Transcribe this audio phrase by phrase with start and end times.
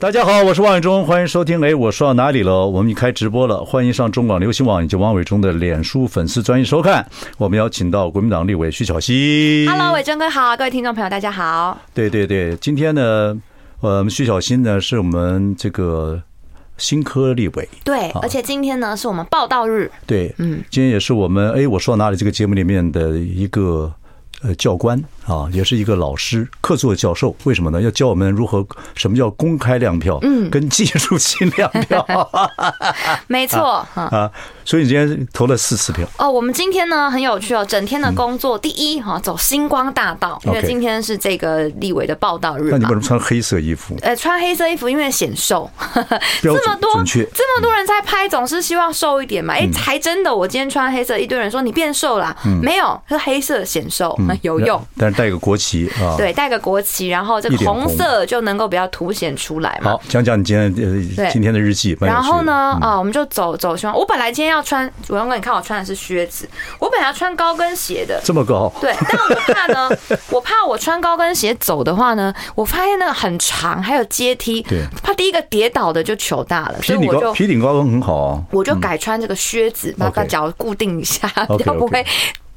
[0.00, 1.60] 大家好，我是王伟忠，欢迎收听。
[1.60, 2.68] 哎，我说到哪里了？
[2.68, 7.04] 我们已开直播了，欢迎上中广流行网以及王伟忠的脸书粉丝专页收看。
[7.36, 9.68] 我们邀请到国民党立委徐巧芯。
[9.68, 11.76] Hello，伟忠哥好，各位听众朋友大家好。
[11.92, 13.36] 对对对，今天呢，
[13.80, 16.22] 呃，我们徐巧芯呢是我们这个
[16.76, 17.68] 新科立委。
[17.82, 19.90] 对，而且今天呢是我们报道日。
[20.06, 23.92] 对，嗯，今天也是我们哎，我说到哪里这个节目里面的一个。
[24.40, 24.96] 呃，教官
[25.28, 27.36] 啊，也是一个老师，客座教授。
[27.44, 27.80] 为什么呢？
[27.82, 32.04] 要教我们如何什么叫公开亮票，嗯，跟技术性亮票。
[33.28, 34.30] 没错啊，啊，
[34.64, 36.08] 所以你今天投了四次票。
[36.16, 42.70] 哦，我们今天呢很有趣哦，整天的工作，第一哈，走星光大道，因为今天是这个立委的报道日。
[42.70, 43.94] 那你为什么穿黑色衣服？
[44.00, 45.70] 呃，穿黑色衣服因为显瘦。
[46.40, 49.52] 这么多这么多人在拍，总是希望瘦一点嘛。
[49.52, 54.18] 哎，还真的，我今天穿黑色，一堆人说你变瘦了，没有，是黑色显瘦。
[54.42, 57.86] 有用，但是带个国旗啊，对，带个国旗，然后这个红。
[57.98, 59.90] 色就能够比较凸显出来嘛。
[59.90, 60.72] 好，讲讲你今天
[61.18, 61.96] 呃今天的日记。
[62.00, 68.72] 然后呢，啊，我们就走走，希望我本来今天要穿，我要跟你看，我穿的是靴子，我本来要穿高跟鞋的，这么高？
[68.80, 69.90] 对，但我怕呢，
[70.30, 82.04] 我怕我穿高跟鞋走的话呢，我发现那个很长，还有阶梯，对，怕第一个跌倒的就糗大了，所以我就皮顶高跟很好啊，我就改穿这个靴子，把把脚固定一下， 比较不会。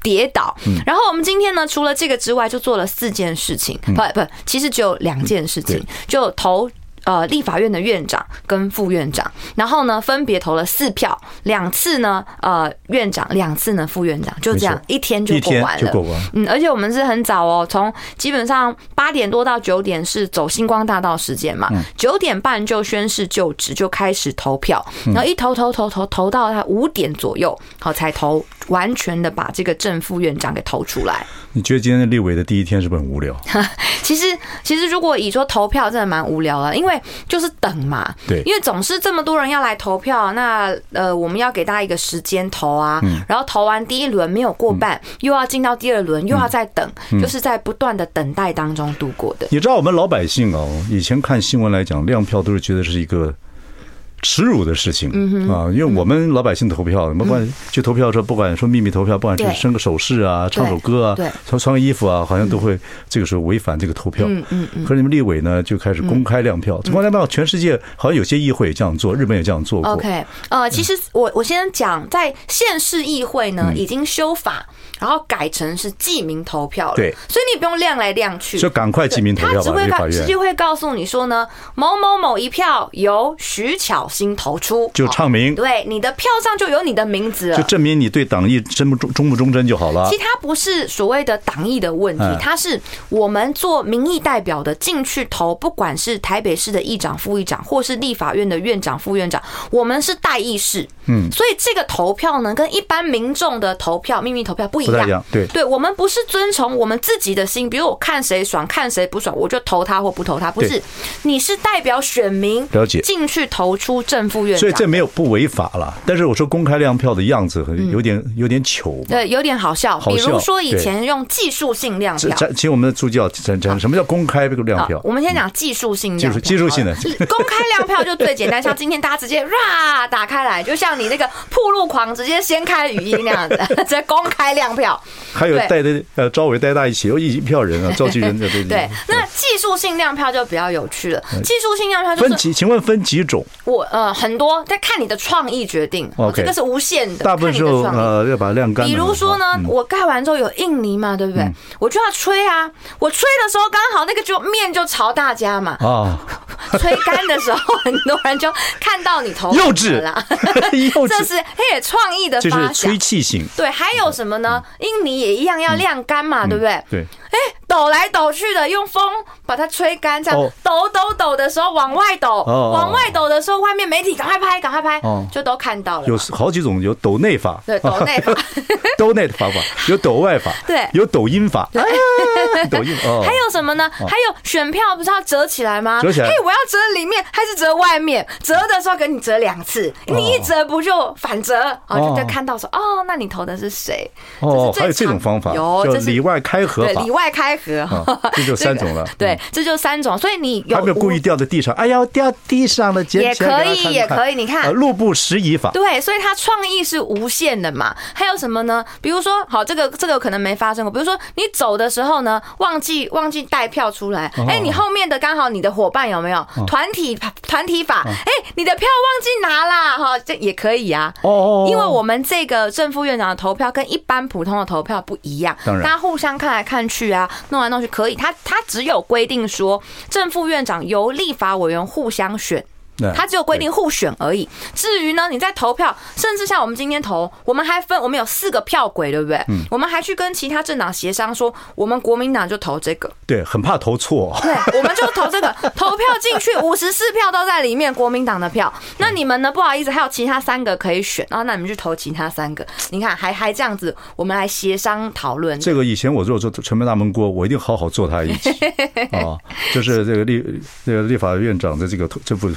[0.02, 6.70] 跌倒，然后我们今天呢，除了这个之外，就做了四件事情，不不，其实只有两件事情，就投。
[7.04, 15.92] 呃，立法院的院长跟副院长，然后呢，分别投了四票，两次呢，呃，院长两次呢，副院长，就这样一天就过完了。
[16.34, 31.26] 嗯，而且我们是很早哦，从基本上八点多到九点是走星光大道时间嘛，九点半就宣誓就职，就开始投票，然后一投投投投投到他五点左右，好才投完全的把这个正副院长给投出来。
[31.54, 33.36] 你觉得今天的立委的第一天是不是很无聊？
[34.02, 34.26] 其实，
[34.64, 38.14] 其实如果以说投票，真的蛮无聊的，因为就是等嘛。
[38.28, 43.02] 对，因为总是这么多人要来投票，那呃，我们要给大家一个时间投啊。
[43.28, 46.90] 然后投完第一轮没有过半，又要进到第二轮，又要再等，
[47.22, 49.48] 就是在不断的等待当中度过的。
[49.52, 53.34] 你知道我们老百姓哦，以前看新闻来讲，亮票都是觉得是一个。
[54.21, 55.09] 耻辱的事情
[55.52, 55.67] 啊！
[55.71, 61.15] 因为我们老百姓投票，不管去投票的时候，不管说秘密投票，不管是伸个手势啊、唱首歌啊、
[61.45, 62.80] 穿穿个衣服啊，好像都会
[63.10, 64.27] 这个时候违反这个投票。
[64.30, 64.86] 嗯嗯嗯。
[64.86, 66.80] 可是你们立委呢，就开始公开亮票。
[66.86, 69.92] 公开亮票，全世界好像有些议会也这样做，日本也这样做过。
[69.92, 74.67] OK，呃，其实我我先讲，在县市议会呢，已经修法。
[75.02, 79.56] 然后改成是记名投票了，对，所以你不用亮来亮去，就赶快记名投票。
[79.56, 90.08] 他只会告，直接会告诉你说呢，某某某一票由徐巧芯投出，就唱名，对，你的票上就有你的名字了，就证明你对党意真不忠忠不忠贞就好了。
[90.08, 92.80] 其实它不是所谓的党意的问题，它是
[93.10, 99.42] 我们做民意代表的进去投，不管是台北市的议长、副议长，或是立法院的院长、副院长，
[99.72, 105.24] 我们是代议士，嗯，所以这个投票呢，跟一般民众的投票、秘密投票不一样。
[105.32, 110.82] 对，对，我们不是遵从我们自己的心，比如我看谁爽，看谁不爽，我就投他或不投他，不是，
[111.24, 113.02] 你是代表选民了解。
[113.02, 115.94] 进去投出正副院长，所以这没有不违法了。
[116.06, 120.00] 但是我说公开亮票的样子有点有点糗，对，有点好笑。
[120.02, 125.00] 比如说以前用技术性亮票，请我们的助教讲讲什么叫公开这个亮票。
[125.04, 126.96] 我们先讲技术性亮票，技术性的。
[127.28, 134.81] 公开亮票就最简单，像今天大家直接哇打开来，就像你那个铺路狂直接掀开语音那样子， 直接公开亮票。
[135.33, 138.89] 还有带的呃，招委带大一起，有一票人啊， 召集人的对对。
[139.07, 141.22] 那技术性亮票就比较有趣了。
[141.44, 142.54] 技术性亮票就是分几？
[142.54, 143.45] 请问分几种？
[143.66, 146.12] 我呃很多，但看你的创意决定。
[146.36, 147.24] 这个是无限的。
[147.24, 148.86] 大部分时候呃要把它晾干。
[148.86, 151.45] 比如说呢，我盖完之后有印泥嘛，对不对？
[151.80, 152.69] 我就要吹啊，
[153.00, 155.77] 我吹的时候刚好那个就面就朝大家嘛。
[155.80, 156.19] 啊。
[156.80, 160.24] 吹干的时候，很多人就看到你头幼稚了。
[161.10, 162.68] 这是嘿创意的发想。
[162.68, 163.44] 就是吹气型。
[163.57, 164.62] 对，还有什么呢？
[164.80, 165.20] 印尼。
[165.20, 166.84] 也一样要晾干嘛，对不对？
[166.90, 167.06] 对。
[167.31, 167.38] 哎，
[167.68, 169.04] 抖来抖去的，用风
[169.45, 175.01] 把它吹干，这样抖抖抖的时候往外抖，往外抖的时候，外面媒体赶快拍，赶快拍，
[175.31, 176.07] 就都看到了。
[176.07, 178.33] 有好几种，有抖内法，对，抖内法，
[178.98, 181.69] 抖内的方法，有抖外法，对，有抖音法，
[182.69, 183.22] 抖音哦。
[183.25, 183.89] 还有什么呢？
[183.98, 186.01] 还有选票不是要折起来吗？
[186.01, 186.27] 折起来。
[186.27, 188.25] 嘿，我要折里面还是折外面？
[188.44, 191.62] 折的时候给你折两次，你一折不就反折？
[191.88, 194.10] 哦，就就看到说，哦，那你投的是谁？
[194.39, 197.88] 哦，还有这种方法，有，这是里外开合法，里外开合，
[198.34, 199.06] 这就三种了。
[199.18, 200.18] 对，这就三种。
[200.18, 201.74] 所以你有没有故意掉在地上？
[201.76, 204.36] 哎呀，掉地上了，也可以，也可以。
[204.36, 205.70] 你看，路不拾遗法。
[205.72, 207.96] 对，所以他创意是无限的嘛。
[208.14, 208.84] 还有什么呢？
[209.02, 210.92] 比如说，好，这个这个可能没发生过。
[210.92, 218.04] 比如说，你走的时候呢，忘记忘记带票出来，哎，你后面的刚好你的伙伴有没有团体团体法？
[218.06, 221.14] 哎，你的票忘记拿啦，哈，这也可以啊。
[221.22, 228.16] 哦，因为我们这个正副院长的投票跟一般普通的投票不一样，大家互相看来看去对啊，弄来弄去可以。
[228.16, 232.66] 他他只有规定说，正副院长由立法委员互相选。
[233.15, 234.48] 他只有规定互选而已。
[234.74, 239.38] 至于呢，你在投票，甚至像我们今天投，我们还分，我们有四个票轨，对不对？
[239.48, 239.62] 嗯。
[239.69, 243.09] 我们还去跟其他政党协商，说我们国民党就投这个。
[243.25, 244.38] 对，很怕投错。
[244.42, 248.71] 对，我们就投这个， 投票进去，五十四票都在里面，国民党的票。
[248.98, 249.51] 那你们呢？
[249.51, 252.65] 不好意思，还有其他三个可以选，然后那你们去投其他三个。
[252.89, 255.59] 你看，还还这样子，我们来协商讨论。
[255.59, 258.50] 这个以前我如果做全国大闷锅，我一定好好做他一集
[259.12, 259.38] 啊。
[259.74, 260.44] 就是这个立
[260.86, 262.50] 这个立法院长的这个投这部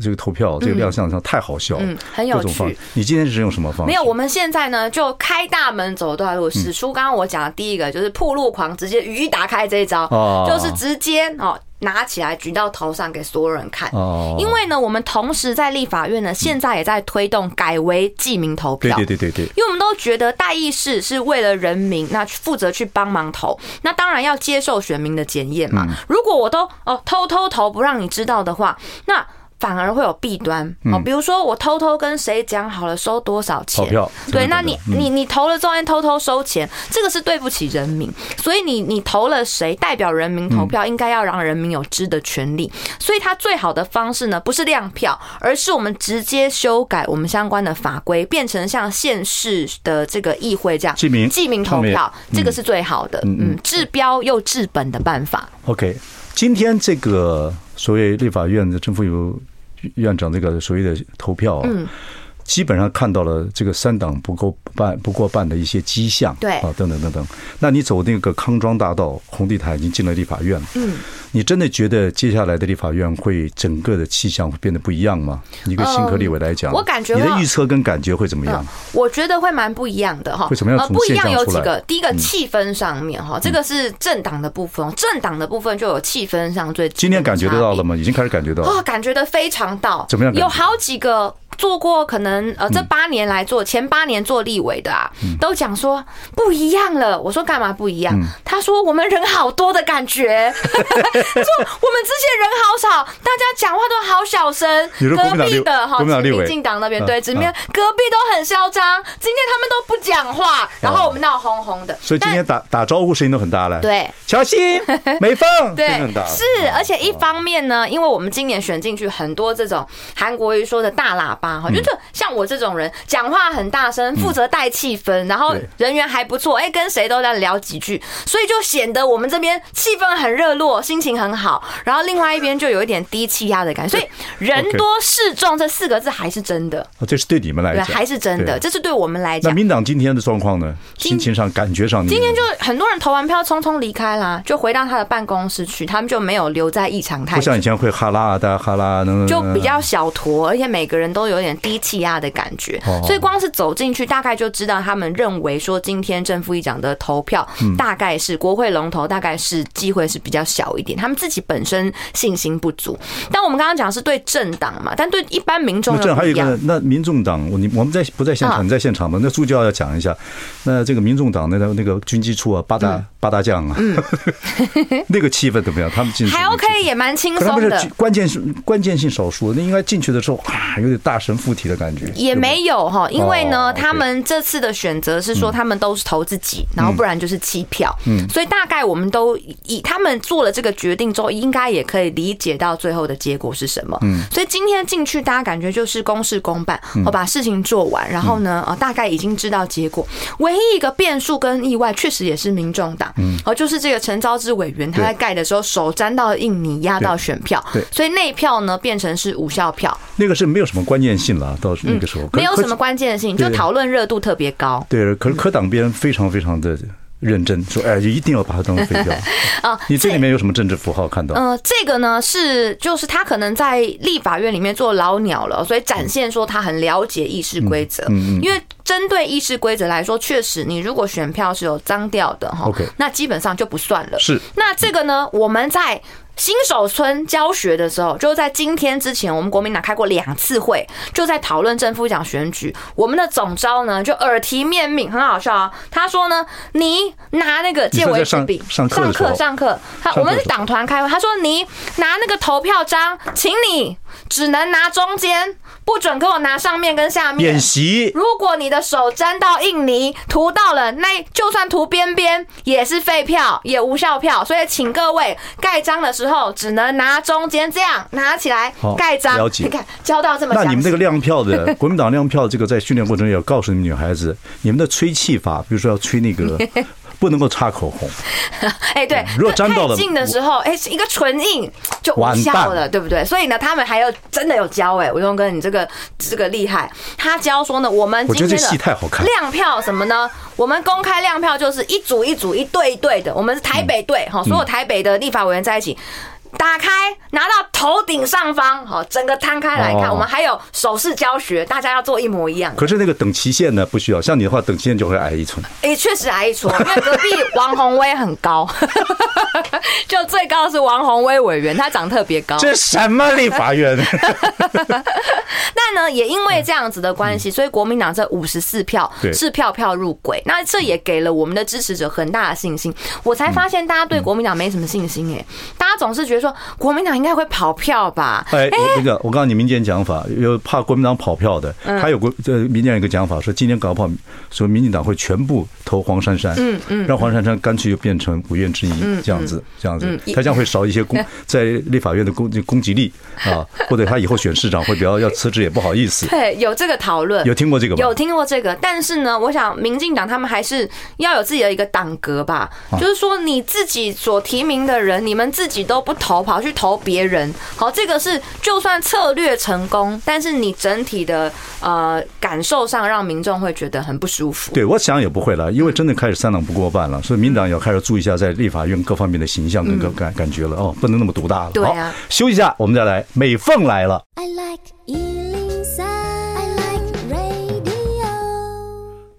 [0.00, 0.44] 这个投票。
[0.60, 2.78] 这个亮相上太好笑了，嗯，很有趣。
[2.94, 3.90] 你今天是用什么方式？
[3.90, 10.06] 没有，我们现在呢就开大门走大路，史书刚刚我讲的第一个就是铺路狂，直接雨衣打开这一招，
[10.48, 13.90] 就是直接哦拿起来举到头上给所有人看。
[14.38, 18.96] 因为呢，我们同时在立法院呢，现在也在推动改为记名投票。
[18.96, 19.52] 对对对对对。
[19.56, 25.86] 因为我们都觉得代议士是为了人民，那负责去帮忙投，那当然要接受选民的检验嘛。
[26.08, 29.26] 如果我都哦偷偷投不让你知道的话，那。
[29.64, 30.62] 反而会有弊端。
[30.92, 33.88] 哦，比如说我偷偷跟谁讲好了收多少钱，
[34.30, 51.26] 对，那你你你投了之后偷偷收钱，这个是对不起人民，所以你你投了谁代表人民投票，应该要让人民有知的权利，所以他最好的方式呢，不是亮票，而是我们直接修改我们相关的法规，变成像县市的这个议会这样记名。
[51.30, 55.48] 记名投票，这个是最好的，嗯，治标又治本的办法。
[55.64, 55.96] OK，
[56.34, 59.40] 今天这个所谓立法院的政府有。
[59.96, 61.68] 院长这个所谓的投票啊，
[62.44, 67.26] 基本上看到了这个三党不够半不过半的一些迹象，对啊，等等等等。
[67.58, 70.94] 那你走那个康庄大道红地毯已经进了立法院了，嗯，
[71.32, 75.42] 你真的觉得接下来的立法院会整个的气象会变得不一样吗？
[75.66, 78.64] 一个新科立委来讲，我感觉你的预测跟感觉会怎么样？
[78.92, 80.46] 我觉得会蛮不一样的哈。
[80.50, 81.30] 为什么要不一样？
[81.30, 86.88] 有几个，第一个气氛上面哈，这个是政党的部分，政党的部分就有气氛上最。
[86.90, 87.96] 今天感觉得到了吗？
[87.96, 88.82] 已经开始感觉到了。
[88.82, 90.04] 感觉得非常到。
[90.08, 90.34] 怎么样？
[90.34, 91.34] 有好几个。
[91.56, 95.10] 做过可能呃，这八年来做前八年做立委的啊，
[95.40, 96.04] 都讲说
[96.34, 97.20] 不一样了。
[97.20, 98.14] 我说干嘛不一样？
[98.44, 100.52] 他说我们人好多的感觉。
[100.54, 104.90] 他 说我们之前人好少，大家讲话都好小声。
[104.98, 109.02] 隔壁的哈，民进党那边对，这边隔壁都很嚣张。
[109.20, 111.96] 今天他们都不讲话，然后我们闹哄哄的。
[112.00, 113.80] 所以今天打打招呼声音都很大了。
[113.80, 114.58] 对，乔欣
[115.20, 115.48] 美凤。
[115.76, 115.88] 对，
[116.26, 121.43] 是，而且一方面呢，因为我们今年选进去很多这种韩国瑜说的大喇叭。
[121.60, 131.62] 哈，就是像我这种人，讲话很大声，负责带气氛，然后人缘还不错，哎，跟谁都在聊几句，所以就显得我们这边气氛很热络，心情很好。
[131.84, 134.08] 然后另外一边就有一点低气压的感觉，所以
[134.38, 136.86] 人多势众这四个字还是真的。
[137.06, 139.52] 这是对你们来讲，还是真的，这是对我们来讲。
[139.52, 140.74] 那民党今天的状况呢？
[140.98, 147.36] 心情上、感觉上，今天就很多人投完票匆匆离开啦，就回到他的办公室去，他们就没有留在异常态。
[147.36, 151.33] 不像以前会哈拉大家哈拉，就比较小坨，而且每个人都有。
[151.34, 160.98] 有点低气压的感觉，所以光是走进去，大概就知道他们认为说，今天正副议长的投票大概是国会龙头，大概是机会是比较小一点。
[160.98, 162.98] 他们自己本身信心不足。
[163.32, 168.64] 但我们刚刚讲是对政党嘛，但对一般民众，这还有一个，那民众党，我你我们在不在现场？
[168.64, 169.18] 你在现场吗？
[169.22, 170.16] 那助教要讲一下。
[170.64, 173.76] 那这个民众党那个那个军机处啊，八大八大将啊，
[175.08, 175.90] 那个气氛怎么样？
[175.90, 177.90] 他们进去还 OK，也蛮轻松的。
[177.96, 181.14] 关键是关键性少数，那应该进去的时候啊，有点大。
[181.24, 182.12] 神附体的感觉？
[182.14, 187.90] 也没有哈，因为呢，他们这次的选择是说他们都是投自己，然后不然就是弃票。
[188.04, 193.98] 嗯，所以大概我们都以他们做了这个决定之后，应该也可以理解到最后的结果是什么。
[194.02, 200.06] 嗯，所以今天进去，大家感觉就是公事公办，我把事情做完，然后呢，呃，大概已经知道结果。
[200.40, 209.96] 唯一一个变数跟意外，确实也是民众党，嗯，哦，就是这个陈昭之委员他在盖的时候手沾到印泥，压到选票，对，所以那一票呢变成是无效票。
[210.16, 214.84] 那个是没有什么关键性了，到那个时候没有什么关键性，就讨论热度特别高。
[214.88, 216.78] 对，可是可党边非常非常的。
[217.20, 219.14] 认真说，哎，一定要把它当成废票
[219.62, 219.80] 啊！
[219.88, 221.34] 你这里面有什么政治符号看到？
[221.34, 228.04] 呃，这个呢是，就是他可能在立法院里面做老鸟了，所以展现说他很了解议事规则。
[228.10, 228.42] 嗯嗯。
[228.42, 234.18] 因为针对议事规则来说，确实你如果选票是有脏掉的哈，OK，那基本上就不算了。
[234.18, 234.38] 是。
[234.56, 235.98] 那这个呢，我们在。
[236.36, 242.74] 新手村教学的时候，就在今天之前，我们国民党开过两次会，就在讨论正副长选举。
[242.94, 245.70] 我们的总招呢，就耳提面命，很好笑啊。
[245.90, 249.78] 他说呢，你拿那个借为纸笔，上课上课。
[250.02, 251.64] 他我们是党团开会，他说你
[251.96, 253.96] 拿那个投票章，请你
[254.28, 255.56] 只能拿中间。
[255.86, 257.52] 不准给我拿上面跟下面。
[257.52, 264.42] 演习，如果你的手沾到印泥，涂到了，那就算涂边边也是废票，也无效票。
[264.42, 269.36] 所以请各位盖章的时候，只能拿中间这样拿起来盖章。
[269.36, 269.64] 了解。
[269.64, 270.54] 你看教到这么。
[270.54, 276.58] 那你们那个亮票的 国民党亮票，这个在训练过程中也要告诉你们女孩子，你们的吹气法，比如说要吹那个。
[277.24, 278.06] 不能够擦口红，
[278.92, 281.70] 哎，对，如果沾到了太近的时候，哎，一个唇印
[282.02, 283.24] 就无效了，对不对？
[283.24, 285.88] 所以呢，他们还有真的有教，哎，吴忠哥，你这个
[286.18, 286.92] 这个厉害。
[287.16, 290.30] 他教说呢，我们今天的亮票什么呢？
[290.56, 295.96] 我们公开亮票就是一组一组、一对一对的，我们是台北队，哈，所有台北的立法委员在一起。
[296.56, 296.88] 打开，
[297.30, 300.10] 拿到头顶上方，好，整个摊开来看。
[300.10, 302.74] 我们还有手势教学，大家要做一模一样。
[302.76, 303.84] 可是那个等期限呢？
[303.86, 304.20] 不需要。
[304.20, 305.64] 像你的话，等期限就会矮一寸。
[305.82, 308.68] 哎，确实矮一寸，因为隔壁王宏威很高，
[310.06, 312.56] 就最高是王宏威委员，他长特别高。
[312.58, 313.98] 这什么立法院？
[315.76, 320.42] 但呢，也因为这样子的关系，所以国民党这五十四票是票票入轨。
[320.46, 322.94] 那这也给了我们的支持者很大的信心。
[323.22, 325.44] 我才发现大家对国民党没什么信心，哎，
[325.76, 326.43] 大家总是觉得。
[326.44, 328.46] 说国民党应该会跑票吧？
[328.50, 334.10] 哎，那个我告诉你，民间讲法有怕国民党跑票的，还有国这民间有一个讲法说，今天搞不好
[334.50, 343.10] 说民进党会全部投黄珊珊，嗯嗯，让黄珊珊干脆就变成五院之一，这样子这样子，他将会少一些攻 在立法院的攻攻击力
[343.44, 346.26] 啊， 或者他以后选市长会比较要辞职也不好意思。
[346.26, 348.00] 对，有这个讨论，有听过这个吗？
[348.00, 352.68] 有听过这个，但是呢，我想民进党他们还是要有自己的一个党格吧，
[353.00, 356.33] 就是说你自己所提名的人，你们自己都不投。
[356.42, 364.72] 跑去投别人，好，这个是就算策略成功，但是你整体的呃感受上让民众会觉得很不舒服。
[364.72, 371.70] 对，我想也不会了，因为真的开始三党不过半了，所以民党也要开始注意一下在立法院各方面的形象跟各感感觉了哦，不能那么独大了。
[371.72, 373.24] 对啊，休息一下，我们再来。
[373.32, 374.22] 美凤来了。
[374.36, 375.63] I like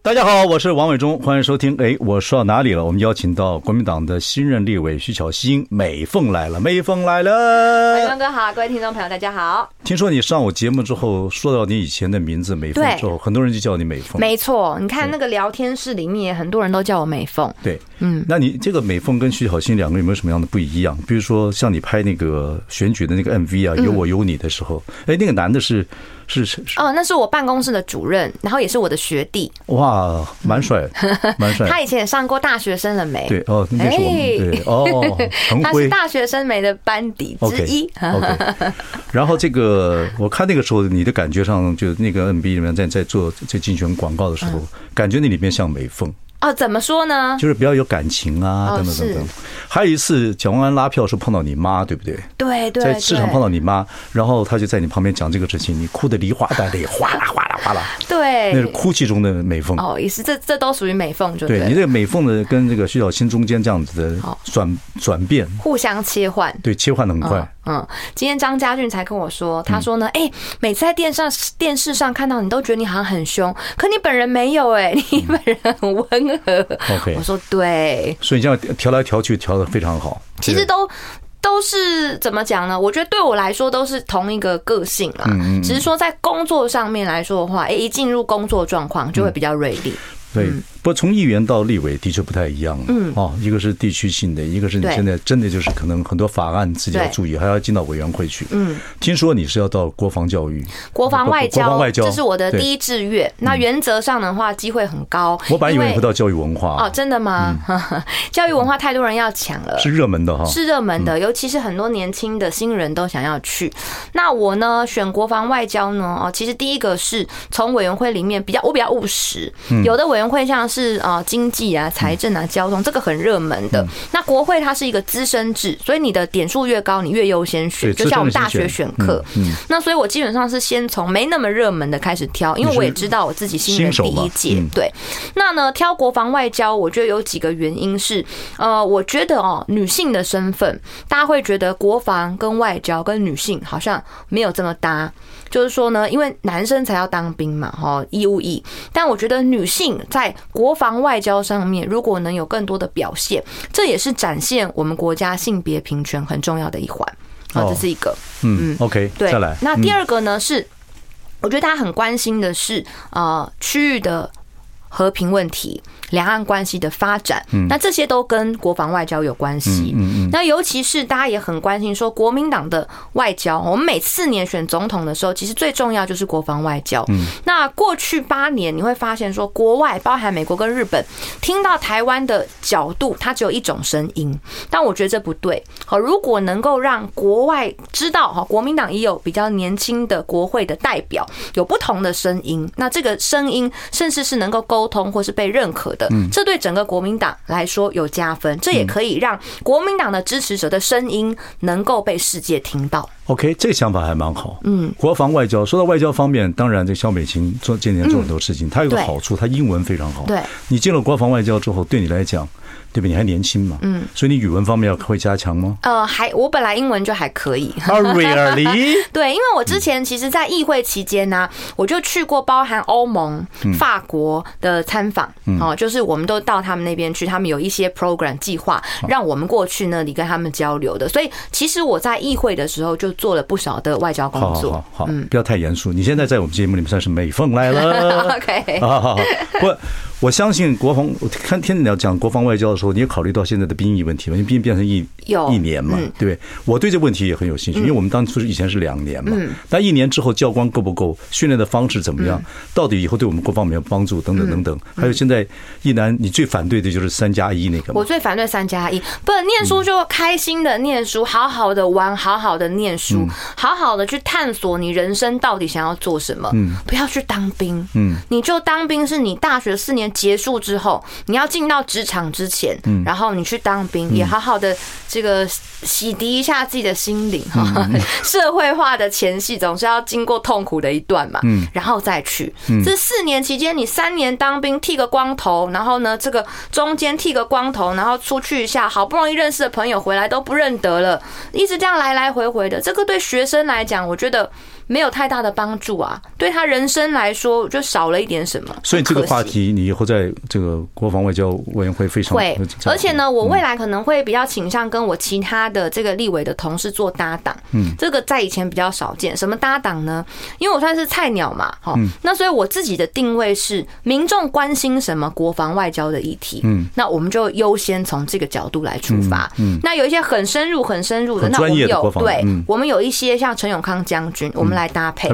[0.05, 1.75] 大家好，我是王伟忠，欢迎收听。
[1.79, 2.85] 哎，我说到哪里了？
[2.85, 7.95] 我们邀请到国民党的新任立委徐巧芯，美凤来了，美凤来了。
[7.95, 9.67] 伟忠哥好，各位听众朋友大家好。
[9.83, 14.21] 听说你上我节目之后，说到你以前的名字美凤之后，很多人就叫你美凤。
[14.21, 17.51] 没错，你看那个聊天室里面，很多人都叫我美凤。
[17.63, 20.95] 对，嗯，那你这个美凤跟徐巧芯两个有没有什么样的不一样？
[21.07, 25.83] 比如说像你拍那个选举的那个 MV 啊，有我有你的时候，哎，那个男的是。
[26.27, 29.51] 是是哦，那是我办公室的主任，然后也是我的学弟。
[29.67, 30.87] 哇，蛮帅，
[31.37, 31.67] 蛮帅。
[31.69, 33.27] 他以前也上过大学生了没？
[33.27, 35.17] 对哦，那是我们对哦，
[35.63, 37.89] 他是大学生没的班底之一。
[38.01, 38.73] OK，
[39.11, 44.59] 然后这个我看那个时候你的感觉上，就那个 NB 里面在在做在竞选广告的时候，
[44.93, 46.13] 感觉那里面像美凤。
[46.45, 47.35] 哦，怎么说呢？
[47.39, 49.27] 就是比较有感情啊，等等等等。
[49.67, 52.17] 还有一次蒋万安拉票是碰到你妈，对不对？
[52.37, 52.83] 对对。
[52.83, 57.81] 在市场碰到你妈，然后他就在你旁边讲这个事情，你哭的梨花带泪，哗啦哗啦哗啦。
[58.07, 59.75] 对，那是哭泣中的美凤。
[59.77, 61.67] 哦，也是，这这都属于美凤，就对。
[61.67, 67.51] 你这个美凤的跟这个徐小新中间这样子的转转变，互相切换，对，切换的很快。
[67.67, 76.34] 嗯，今天张家俊才跟我说，他说呢，哎，每次在电视上电视上看到你，都觉得你好像很凶，可你本人没有，哎，你本人很温和。
[76.89, 80.21] OK， 我说对，所以这样调来调去调的非常好。
[80.41, 80.87] 其实都
[81.41, 82.79] 都是怎么讲呢？
[82.79, 85.25] 我觉得对我来说都是同一个个性啦，
[85.63, 89.93] 只是说在工作上面来说的话，哎，一进入工作状况就会比较锐利。
[90.33, 90.51] 对，
[90.85, 98.45] 不过从议员到立委的确不太一样，嗯，哦，一个是地区性的，一个是你现在真的就是可能很多法案自己要注意，还要进到委员会去。
[98.51, 100.63] 嗯，听说你是要到国防教育、
[100.93, 103.33] 国防外交、国防外交，这是我的第一志愿。
[103.39, 105.35] 那原则上的话，机会很高。
[105.49, 107.55] 我本来以为你会到教育文化哦，真的吗？
[108.31, 113.73] 教育文化太多人要抢了，是热门的哈，是热门的，尤其是很多年轻的新人都想要去。
[114.13, 116.05] 那我呢，选国防外交呢？
[116.25, 119.51] 哦，其实第一个是从委员会里面比较，我比较务实，
[119.83, 123.87] 有的委员会像是啊经济啊、财政啊、交通，这个很热门的。
[124.11, 127.95] 那国会它是一个资深制，所以你的点数越高，你越优先选。
[127.95, 129.23] 就像我们大学选课，
[129.69, 134.61] 那所以我基本上是先从没那么热门的开始挑，因为我也知道我自己新人第一届。
[134.73, 134.91] 对，
[135.35, 138.25] 那呢挑国防外交，我觉得有几个原因是，
[138.57, 140.77] 呃，我觉得哦，女性的身份，
[141.07, 145.09] 大家会觉得国防跟外交跟女性好像没有这么搭。
[145.47, 148.61] 就是说呢，因为男生才要当兵嘛，哈，义务役。
[148.91, 157.05] 但我觉得女性在国防外交上面，如果能有更多的表现，这也是展现我们国家性别平权很重要的一环。
[157.53, 159.31] 啊，这是一个，嗯，OK，对。
[159.31, 160.65] 再来，那第二个呢是，
[161.39, 164.29] 我觉得大家很关心的是，呃，区域的
[164.89, 165.81] 和平问题。
[166.11, 169.95] 两岸关系的发展，那这些都跟国防外交有关系。
[170.31, 177.05] 那尤其是大家也很关心说，国民党的外交，我们每四年选总统的时候，其实最重要就是国防外交。
[177.43, 181.03] 那过去八年，你会发现说，国外包含美国跟日本，
[181.41, 184.37] 听到台湾的角度，它只有一种声音。
[184.69, 185.63] 但我觉得这不对。
[185.85, 196.07] 好，如果能够让国外知道，哈，国民党也有比较年轻的国会的代表，有不同的声音，那这个声音甚至是能够沟通或是被认可的。
[196.11, 203.09] 嗯，这对整个国民党来说有加分，这也可以让国民党的支持者的声音能够被世界听到。
[203.27, 204.59] OK，这个想法还蛮好。
[204.63, 210.23] 嗯，国防外交说到外交方面，当然这肖美琴做今年做很多事情，她有个好处，她英文非常好。
[210.25, 212.47] 对，你进了国防外交之后，对你来讲。
[212.95, 213.07] 对吧？
[213.09, 215.77] 你还年轻嘛，嗯，所以你语文方面要会加强吗？
[215.81, 217.73] 呃，还我本来英文就还可以。
[217.85, 218.95] Really？
[219.11, 223.45] 对，因为我之前其实，在议会期间呢，我就去过包含欧盟、
[223.77, 231.09] 法国的参访，哦，就是我们都到他们那边去，他们有一些 program 计划，让我们过去那里跟他们交流的。
[231.09, 234.71] 所以，其实我在议会的时候就做了不少的外交工作。
[234.71, 235.91] 好，好，好，不要太严肃。
[235.91, 238.35] 你现在在我们节目里面算是美凤来了。
[238.37, 239.21] OK，好好好，
[239.59, 239.75] 不。
[240.25, 244.35] 我相信国防，我看听你要讲国防外交的时候，你也考虑到现在的兵役问题嘛？
[244.35, 246.37] 因为兵变成役一年嘛，对？
[246.63, 249.35] 我对这个问题也很有兴趣，因为我们当初以前是两年嘛，
[249.69, 252.41] 但一年之后教官够不够，训练的方式怎么样，
[252.73, 254.79] 到底以后对我们各方面有帮助，等等等等。
[254.95, 255.45] 还有现在
[255.81, 257.93] 一男，你最反对的就是三加一那个。
[257.93, 266.49] 我最反对三加一，不念书就开心的念书，好好的玩，好好的念书，好好的去探索你人生到底想要做什么。
[266.53, 267.87] 嗯，不要去当兵。
[267.93, 270.05] 嗯，你就当兵是你大学四年。
[270.15, 274.73] 结束之后，你要进到职场之前，然后你去当兵，也好好的
[275.15, 277.87] 这个洗涤一下自己的心灵哈。
[278.21, 282.53] 社会化的前戏总是要经过痛苦的一段嘛，嗯然后再去。
[282.83, 291.21] 这四年期间，你三年当兵剃个光头，然后呢，这个中间剃个光头，然后出去一下，好不容易认识的朋友回来都不认得了，
[291.53, 294.51] 一直这样来来回回的，这个对学生来讲，我觉得。
[294.87, 298.75] 没有太大的帮助啊，对他人生来说就少了一点什么。
[298.83, 307.55] 所以这个话题，你以后在这个国防外交委员会非常会，而且呢，我未来可能会比较倾向跟我其他的这个立委的同事做搭档。
[307.71, 309.35] 嗯，这个在以前比较少见。
[309.35, 310.23] 什么搭档呢？
[310.59, 319.51] 因为我算是菜鸟嘛，哈，那所以我自己的定位是民众关心什么国防外交的议题，嗯，那我们就优先从这个角度来出发。
[319.57, 324.74] 嗯，那有一些很深入、很深入的，那我们有对，我们有一些像陈永康将军，我们。
[324.75, 325.29] 来搭配，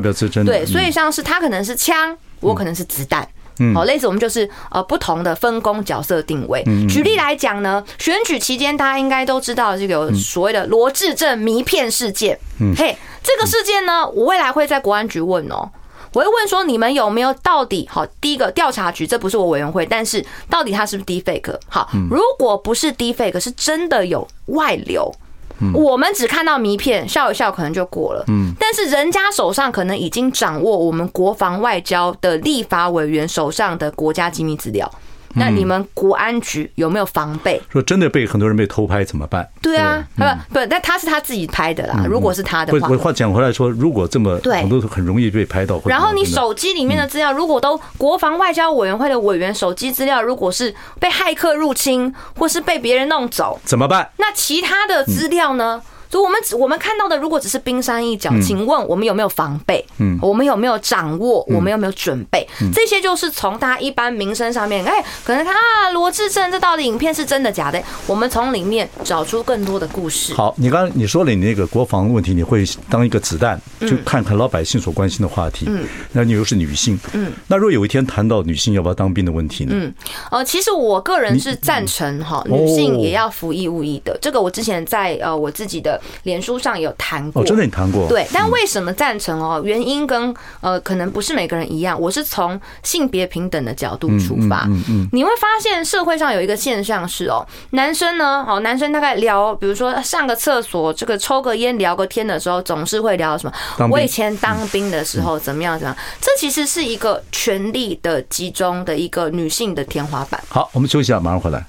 [0.45, 3.27] 对，所以像是他可能是枪，我可能是子弹，
[3.73, 6.63] 好，类似我们就是呃不同的分工角色定位。
[6.87, 12.39] 举例来讲呢，选举期间大家应该都知道这个所谓的罗智正迷骗事件，
[12.77, 15.69] 嘿，这个事件呢，我未来会在国安局问哦，
[16.13, 21.55] 我会问说你们有没有到底好，第一个调查局，这不是我委员会，但是到底他是不是 deepfake？
[21.67, 25.13] 好，如果不是 deepfake，是真的有外流。
[25.73, 28.23] 我们只看到迷片，笑一笑可能就过了。
[28.27, 34.91] 嗯，但是人家手上可能已经掌握我们国防外交的立法委员手上的国家机密资料。
[35.35, 37.61] 那你们国安局有没有防备？
[37.71, 39.47] 说真的，被很多人被偷拍怎么办？
[39.61, 42.05] 对啊，不不，但他是他自己拍的啦。
[42.07, 45.81] 如果是他的话，我话讲回来说，如果这么很多很容易被拍到。
[45.85, 54.09] 然后你手机里面的资料，如果都国防外交委员会的委员手机资料，如果是被骇客入侵或是被别人弄走，怎么办？
[54.17, 55.81] 那其他的资料呢？
[56.11, 59.83] 所以我们我们看到的如果只是冰山一角，请问我们有没有防备？
[59.99, 61.43] 嗯，我们有没有掌握？
[61.47, 62.45] 我们有没有准备？
[62.73, 67.81] 这些就是从大家一般民生上面，哎，可能看啊，罗志正这到底影片是真的假的？
[68.07, 70.33] 我们从里面找出更多的故事。
[70.33, 75.65] 好，你刚刚你说了你那个国防问题，你会当一个子弹，就看看老百姓所关心的话题。
[75.69, 79.71] 嗯，那你又是女性，嗯，那如果有一天谈到女性要不要当兵的问题呢？
[79.75, 79.93] 嗯，
[80.31, 84.17] 呃，其实我个人是赞成哈，女性也要服义务役的。
[84.21, 87.41] 这个我之前在呃我自己的脸书上有谈过。
[87.41, 88.07] 哦，真的你谈过？
[88.07, 89.61] 对，但为什么赞成哦？
[89.63, 91.99] 原因跟呃可能不是每个人一样。
[91.99, 94.65] 我是从性别平等的角度出发。
[94.67, 103.87] 嗯嗯，你会发现社会上有一个现象是哦，男生呢，哦，男生大概聊，比如说上个厕所，这个抽个烟聊个天的时候，总是会聊什么？
[103.89, 106.03] 我以前当兵的时候怎么样怎么样？
[106.19, 110.41] 这其实是一个权力的集中的一个女性的天花板。
[110.49, 111.65] 好，我们休息一下，马上回来。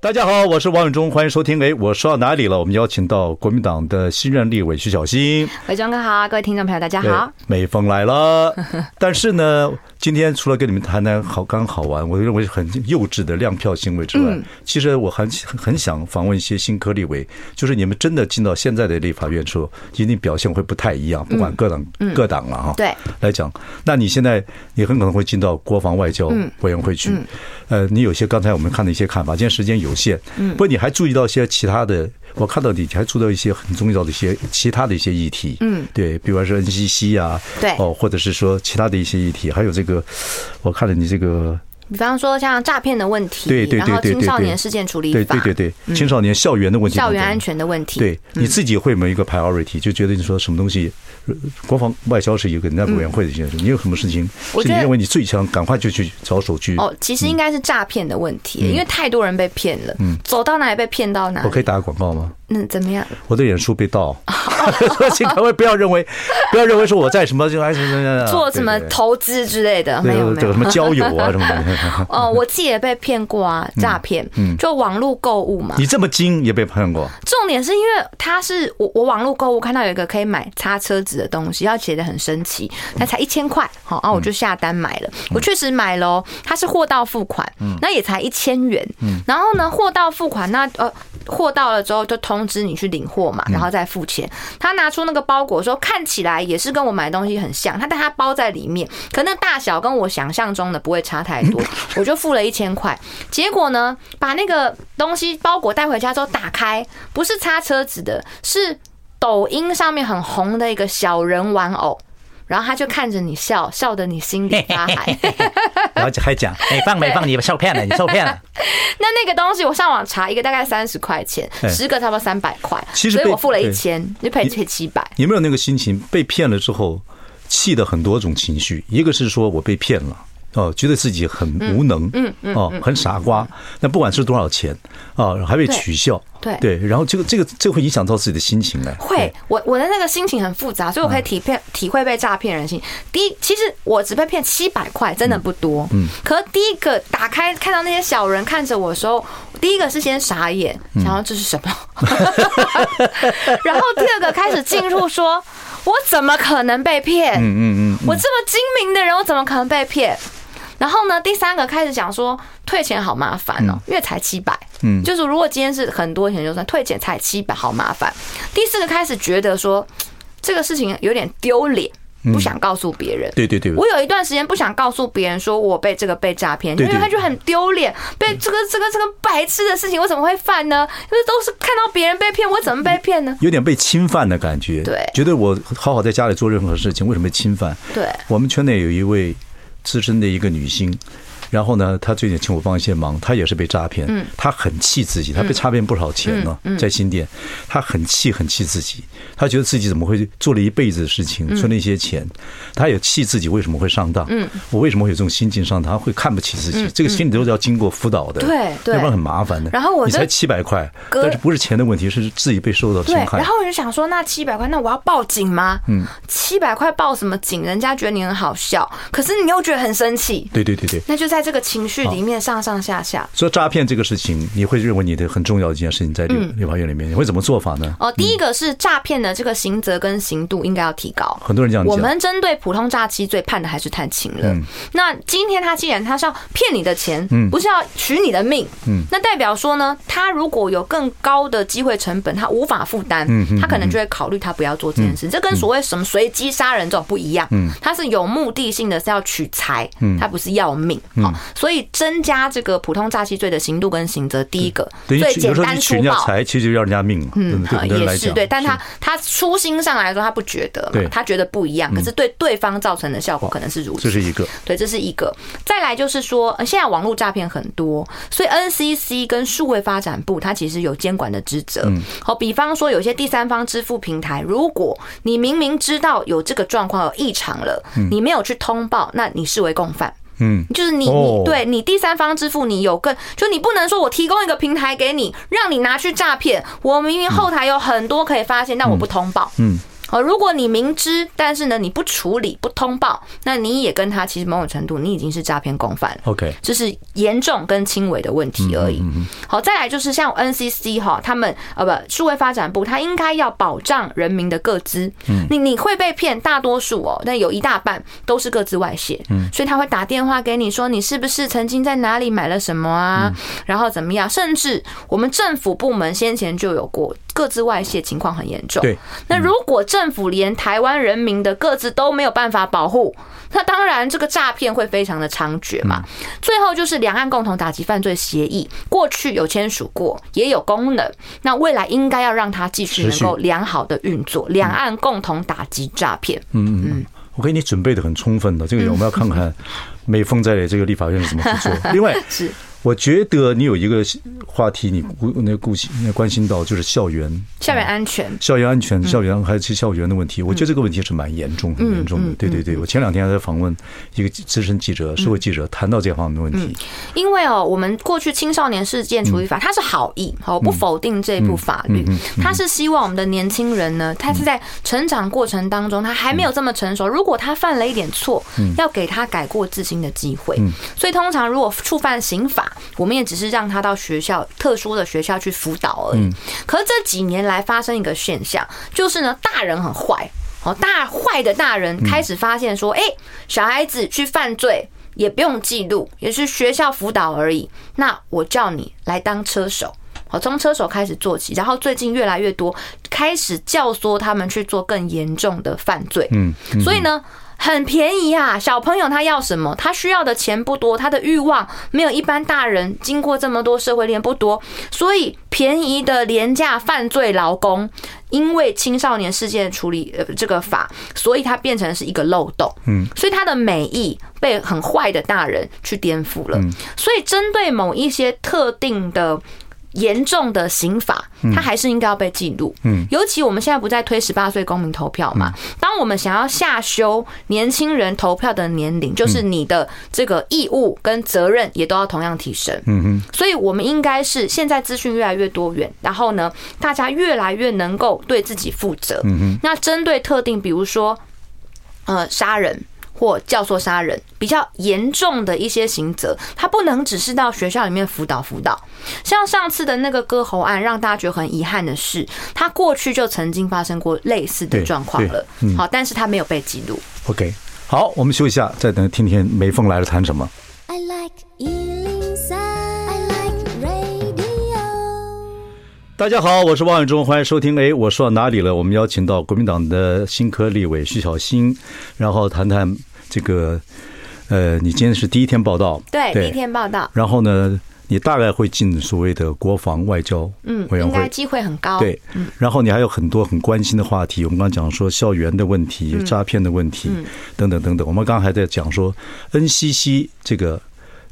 [0.00, 1.62] 大家好，我是王永忠，欢迎收听。
[1.62, 2.58] 哎，我说到哪里了？
[2.58, 5.48] 我们邀请到国民党的新任立委徐小新。
[5.68, 7.30] 伟忠哥好，各位听众朋友大家好。
[7.46, 8.54] 美凤来了，
[8.98, 14.34] 但是呢，今天除了跟你们谈谈好刚好玩，我认为很幼稚的亮票行为之外，
[14.64, 21.84] 其实我很很想访问一些新科立委，就是你们真的进到现在的立法院之后，一定表现会不太一样，不管各党
[22.14, 22.72] 各党了哈。
[22.78, 23.52] 对，来讲，
[23.84, 24.42] 那你现在
[24.74, 26.28] 你很可能会进到国防外交
[26.62, 27.14] 委员会去。
[27.68, 40.02] 呃，你有些刚才我们看的一些看法，今天时间有限，嗯，不过你还注意到一些其他的，我看到你还出到一些很重要的一些其他的一些议题，嗯，对，比方说 NCC 啊，对，哦，或者是说其他的一些议题，还有这个，
[40.62, 41.58] 我看了你这个。
[41.90, 50.92] 比方说像诈骗的问题，对对对对，然后青少年事件处理法，对对对对，青少年校园的问题，校园安全的问题，对，你自己会没有一个 priority，就觉得你说什么东西，
[51.66, 56.76] 国防外交是一个人家委员会的一件事，你有什么事情是你认为你最强，赶快就去着手去。
[56.76, 61.46] 哦，其实应该是诈骗的问题，因为太多人被骗了，嗯，走到哪里被骗到哪里。
[61.46, 62.32] 我可以打个广告吗？
[62.52, 63.06] 嗯，怎么样？
[63.28, 64.14] 我的脸书被盗，
[65.14, 66.04] 请各位不要认为，
[66.50, 72.06] 不要认为说我在什么就还是做什么投资之类的，没有没有什么交友啊 什么的。
[72.08, 75.76] 哦，我自己也被骗过啊，诈骗，就网络购物嘛。
[75.78, 77.08] 你这么精也被骗过？
[77.24, 85.10] 重点是因为他是我，我网络购物看到有一个可以买擦车子的东西，要写的很神奇，那才一千块，好，然后我就下单买了。
[85.32, 87.46] 我确实买了，他是货到付款，
[87.80, 88.84] 那也才一千元。
[89.24, 90.92] 然后呢，货到付款，那呃，
[91.26, 92.39] 货到了之后就通。
[92.40, 94.28] 通知你去领货嘛，然后再付钱。
[94.58, 101.60] 他拿出那个包裹说，看起来也是跟我买东西很像，他但他包在里面，可那大小跟我想象中的不会差太多。
[101.96, 102.98] 我就付了一千块，
[103.30, 108.78] 结果呢，把那个东西包裹带回家之后打开，不是擦车子的，是
[109.18, 112.00] 抖音上面很红的一个小人玩偶。
[112.50, 115.16] 然后他就看着你笑， 笑得你心里发寒。
[115.94, 118.36] 然后就还讲，没放没放，你受骗了，你受骗了。
[118.98, 125.08] 那那个东西我上网查，一个大概三十块钱，十个差不多三百块，所以我付了一千，就赔赔七百。
[125.14, 125.96] 有没有那个心情？
[126.10, 127.00] 被骗了之后，
[127.46, 130.16] 气的很多种情绪，一个是说我被骗了。
[130.54, 133.46] 哦，觉得自己很无能，嗯嗯，哦，很傻瓜。
[133.78, 134.76] 那不管是多少钱，
[135.14, 136.76] 啊，还被取笑，对对。
[136.88, 138.92] 然后这个这个这会影响到自己的心情呢。
[138.98, 142.82] 会，我我的那个心情很复杂，所以我可以体骗体会被诈骗人心。
[143.12, 145.88] 第一，其实我只被骗七百块，真的不多。
[145.92, 146.08] 嗯。
[146.24, 149.24] 可是第一个打开看到那些小人看着我的时候，
[149.60, 151.72] 第一个是先傻眼，想要这是什么？
[153.64, 155.40] 然后第二个开始进入说，
[155.84, 157.34] 我怎么可能被骗？
[157.34, 157.62] 嗯嗯
[157.94, 157.98] 嗯。
[158.08, 160.18] 我这么精明的人，我怎么可能被骗？
[160.80, 168.10] 然后呢，第三个开始讲说退钱好麻烦哦，因为才七百，嗯，就是如果今天是很多钱就算退钱才七百，好麻烦。
[168.54, 169.86] 第四个开始觉得说
[170.40, 171.86] 这个事情有点丢脸，
[172.32, 173.30] 不想告诉别人。
[173.36, 180.88] 对对对，我有一段时间不想告诉别人说我被这个被诈骗，因为他就很丢脸，被这个这个这个白痴的事情我怎么会犯呢？
[181.02, 183.36] 因为都是看到别人被骗，我怎么被骗呢？
[183.42, 184.82] 有点被侵犯的感觉。
[184.82, 187.76] 对，觉得我好好在家里做任何事情，为什么被侵犯？
[187.92, 189.36] 对，我们圈内有一位。
[189.82, 190.96] 资深的一个女星。
[191.50, 197.26] 然后呢，他最近请我帮一些忙，他也是被诈骗，他很气自己，他被诈骗不少钱呢，在新店，
[197.68, 199.02] 他很气很气自己，
[199.36, 202.24] 他觉得自己怎么会做了一辈子的事情，存了一些钱，
[202.74, 204.24] 他也气自己为什么会上当，
[204.70, 209.70] 我为什么会有这种心境上当，他会看不起自己，这个心理都是要经过辅导的，对，要不然很麻烦的。
[209.72, 213.38] 然后我你才七百块，但是不是钱的问题，是自己被受到侵害。
[213.38, 215.80] 然后我就想说，那七百块，那我要报警吗？
[215.88, 217.64] 嗯，七百块报什么警？
[217.64, 220.48] 人家觉得你很好笑，可是你又觉得很生气。
[220.52, 221.39] 对对对对，那就在。
[221.40, 223.26] 在这个情绪里面上上下下。
[223.32, 227.96] 所以诈骗这个事情，你会认为你的很重要的一件事情在立立法院里面，你会怎么做法呢？
[227.98, 231.24] 哦，第一个是诈骗的这个刑责跟刑度应该要提高。
[231.42, 231.84] 很多人讲。
[231.86, 234.54] 我们针对普通诈欺罪判的还是太轻了。
[234.92, 238.66] 那今天他既然他是要骗你的钱，不是要取你的命，
[239.10, 243.26] 那代表说呢，他如果有更高的机会成本，他无法负担，
[243.60, 245.28] 他可能就会考虑他不要做这件事。
[245.28, 247.48] 这跟所谓什么随机杀人这种不一样，
[247.80, 251.00] 他是有目的性的，是要取财，他不是要命。
[251.16, 264.02] 好，所以增加这个普通诈欺罪的刑度跟刑责，第一个最简单粗暴，财其实要人家命，嗯，也是对，但他他初心上来说他不觉得，他觉得不一样，可是对对方造成的效果可能是如此。
[264.02, 265.34] 这是一个，对，这是一个。
[265.64, 271.90] 再来就是说，现在网络诈骗很多，所以 NCC 跟数位发展部它其实有监管的职责。
[272.22, 280.12] 好，比方说有些第三方支付平台，如果你明明知道有这个状况有异常了，你没有去通报，那你视为共犯。
[280.40, 289.50] 嗯，就是你你对你第三方支付，你有更就你不能说我提供一个平台给你，让你拿去诈骗，我明明后台有很多可以发现，但我不通报。
[289.58, 289.78] 嗯。
[290.10, 296.20] 哦，如果你明知，但是呢，你不处理、不通报，那你也跟他其实某种程度，你已经是诈骗共犯了。
[296.24, 299.02] OK，这是严重跟轻微的问题而已。
[299.46, 305.10] 好，再来就是像 NCC 哈，他们呃不，数位发展部，他应该要保障人民的个资。
[305.48, 309.22] 你你会被骗，大多数哦，但有一大半都是个资外泄。
[309.30, 313.32] 嗯，所以他会打电话给你说，你是不是曾经在哪里买了什么啊？
[313.66, 314.28] 然后怎么样？
[314.28, 317.14] 甚至我们政府部门先前就有过。
[317.34, 318.82] 个资外泄情况很严重。
[318.82, 318.96] 对，
[319.28, 323.14] 那如果政府连台湾人民的各自都没有办法保护，
[323.52, 326.02] 那当然这个诈骗会非常的猖獗嘛。
[326.40, 331.12] 最后就是两岸共同打击犯罪协议，过去有签署过，也有功能，
[331.42, 334.48] 那未来应该要让它继续能够良好的运作。
[334.48, 336.40] 两岸共同打击诈骗。
[336.52, 339.52] 嗯嗯，我给你准备的很充分的，这个我们要看看
[340.06, 341.72] 美凤在这个立法院是怎么去做。
[341.92, 342.50] 另外是。
[342.82, 344.02] 我觉得你有一个
[344.46, 350.42] 话题，你顾那顾心、那关心到就是校园、校园安全、校园安全、校园还是校园的问题。
[350.42, 352.34] 我觉得这个问题是蛮严重、很严重的。
[352.38, 353.76] 对对对，我前两天还在访问
[354.14, 356.74] 一个资深记者、社会记者，谈到这方面的问题。
[357.14, 362.02] 因为哦，我们过去青少年事件处理法，它是好意，好不否定这部法律，
[362.42, 368.42] 它是希望我们的年轻人呢，他是在成长过程当中，他还没有这么成熟，如果他犯了一点错，
[368.78, 370.58] 要给他改过自新的机会。
[370.96, 376.30] 所以通常如果触犯刑法，我们也只是让他到学校特殊的学校去辅导而已。
[376.66, 380.30] 可是这几年来发生一个现象，就是呢，大人很坏
[380.64, 383.02] 哦，大坏的大人开始发现说，哎，
[383.48, 387.68] 小孩子去犯罪也不用记录，也是学校辅导而已。
[387.96, 389.94] 那我叫你来当车手，
[390.30, 392.74] 好，从车手开始做起，然后最近越来越多
[393.10, 396.28] 开始教唆他们去做更严重的犯罪。
[396.32, 397.20] 嗯，所以呢。
[397.62, 399.74] 很便宜啊，小朋友他要什么？
[399.74, 404.58] 他需要的钱不多，他的欲望没有一般大人经过这么多社会链不多，
[404.90, 407.86] 所以便宜的廉价犯罪劳工，
[408.30, 412.74] 因为青少年事件处理呃这个法，所以它变成是一个漏洞。
[412.86, 416.58] 嗯，所以他的美意被很坏的大人去颠覆了。
[416.96, 419.38] 所以针对某一些特定的。
[419.92, 422.74] 严重的刑法，它还是应该要被记录。
[422.84, 425.52] 嗯，尤其我们现在不在推十八岁公民投票嘛？
[425.80, 432.80] 当我们想要下修年轻人投票的年龄，就是你的这个义务跟责任也都要同样提升。
[432.86, 439.20] 嗯哼，所以我们应该是现在资讯越来越多元，然后呢，大家越来越能够对自己负责。
[439.24, 441.18] 嗯哼，那针对特定，比如说
[442.04, 442.80] 呃杀人。
[443.20, 448.82] 或教唆杀人比较严重的一些刑责，他不能只是到学校里面辅导辅导。
[449.22, 455.44] 像上次的那个割喉案，让大家觉得很遗憾的是，他过去就曾经发生过类似的状况了。
[455.76, 456.98] 好，但是他没有被记录。
[457.26, 457.52] OK，
[457.86, 460.48] 好，我们休息一下，再等听听美凤来了谈什么。
[460.86, 464.46] I like 103, I like radio。
[466.16, 467.78] 大家好，我是王永忠，欢迎收听。
[467.78, 468.74] 哎，我说到哪里了？
[468.74, 471.76] 我们邀请到国民党的新科立委徐小新，
[472.16, 472.96] 然后谈谈。
[473.30, 473.80] 这个，
[474.48, 477.08] 呃，你今天是第一天报道，对，第一天报道。
[477.14, 482.00] 然后呢，你大概会进所谓的国防外交嗯委员会，应该机会很高。
[482.00, 482.20] 对，
[482.58, 484.44] 然后你还有很多很关心的话题。
[484.44, 487.08] 我们刚刚讲说校园的问题、诈骗的问题
[487.56, 488.06] 等等等等。
[488.06, 489.14] 我们刚刚还在讲说
[489.52, 490.80] NCC 这个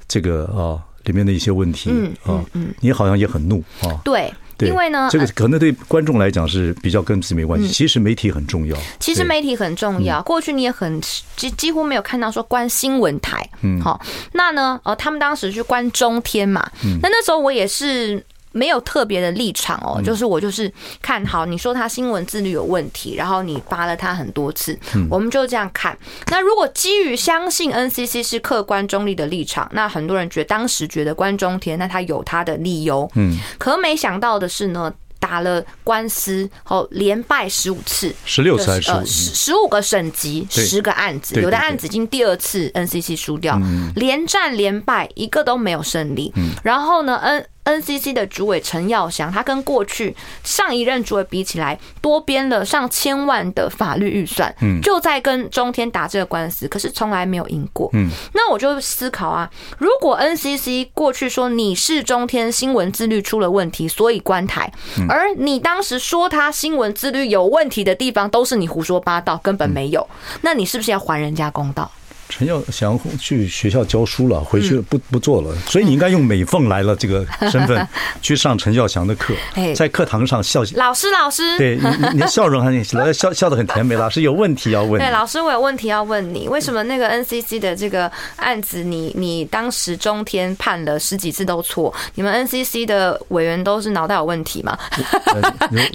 [0.07, 1.91] 这个啊里面的一些问题
[2.25, 2.45] 啊，
[2.81, 4.01] 你好像也很怒啊。
[4.05, 4.33] 对。
[4.67, 7.69] 因为呢，这个可能对观众来讲是比较跟自己没关系。
[7.69, 8.77] 其实媒体很重要。
[8.99, 10.21] 其实媒体很重要。
[10.23, 11.01] 过去你也很
[11.37, 13.49] 几几乎没有看到说关新闻台。
[13.63, 14.01] 嗯，好，
[14.33, 16.69] 那呢，呃，他们当时去关中天嘛。
[16.85, 18.25] 嗯，那那时候我也是。
[18.59, 24.77] 没有特别的立场哦，就是我就是看好你说他新闻自律有问题，然后你扒了他很多次，
[25.09, 25.97] 我们就这样看。
[26.27, 34.93] 那如果基于相信 NCC 是客观中立的立场，那很多人觉得当时觉得关中天，那他有他的理由，嗯，可没想到的是呢。
[35.21, 43.61] 打了官司后连败十五次，十六次还是十十五个省级，十个案子，有的案子已经第二次 NCC 输掉，
[43.97, 46.33] 连战连败一个都没有胜利。
[46.63, 47.45] 然后呢，N。
[47.69, 57.91] NCC 的主委陈耀祥，他跟过去上一任主委比起来，多编了上千万的法律预算，就在跟中天打这个官司，可是从来没有赢过。
[58.33, 64.73] 那我就思考啊，如果 NCC 过去说你是中天新闻自律出了问题，所以关台，
[65.09, 70.09] 而你当时说他新闻自律有问题的地方都是你胡说八道，根本没有，
[70.41, 71.91] 那你是不是要还人家公道？
[72.29, 77.89] 陈耀祥去学校教书了，回去不不做了，所以你应该用美凤来了这个身份
[78.21, 79.35] 去上陈耀祥的课，
[79.75, 80.63] 在课堂上笑。
[80.75, 83.95] 老师，老师，对你，你的笑容很笑，笑得很甜美。
[83.95, 85.01] 老师有问题要问。
[85.01, 94.79] 对，老师，我有问题要问你，为什么那个 NCC 的这个案子，你你当时中天判了十几次都错，你们 NCC 的委员都是脑袋有问题吗？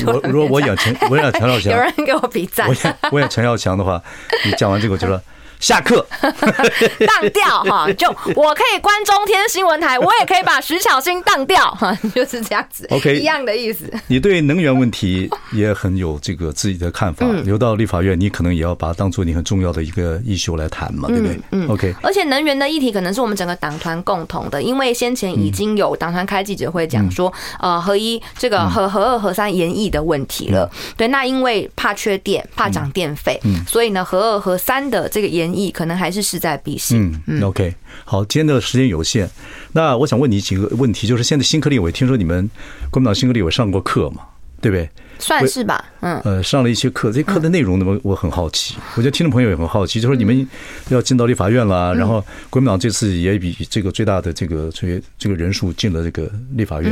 [0.05, 2.67] 我 如果我演陈，我演陈耀祥， 有人给我比赞。
[2.67, 4.01] 我演我演陈耀祥的话，
[4.45, 5.21] 你讲完这个我就说。
[5.63, 13.89] 下课， 当掉哈， 就我可以关中天新闻台，我也可以把徐巧芯当掉哈， 就是这样子，OK，一样的意思。
[14.07, 21.39] 你对能源问题也很有这个自己的看法，留到立法院，你可能也要把它当做你很重要的一个议修来谈嘛，对不对？
[21.51, 21.95] 嗯，OK。
[22.03, 30.69] 而且能源的议题可能是我们整个党团共同的，因为先前已经有党团开记者会讲说，呃，合一这个核核二核三延役的问题了。
[30.97, 37.19] 对，那因为怕缺电，怕涨电费，所以呢，核二核三的这个延役可能还是势在必行。
[37.27, 39.29] 嗯，OK，好，今天的时间有限，
[39.73, 42.49] 那我想问你几个问题，就是现在新科立委，听说你们
[42.89, 44.23] 国民党新科立委上过课嘛，
[44.61, 44.89] 对不对？
[45.19, 50.47] 算是吧，嗯，呃，上了一些课，这些课的内容呢，我我很好奇，我觉得听众朋友也很好奇，就说你们
[50.89, 56.91] 要进到立法院了，然后国民党这次也比这个最大的这个这这个人数进了这个立法院，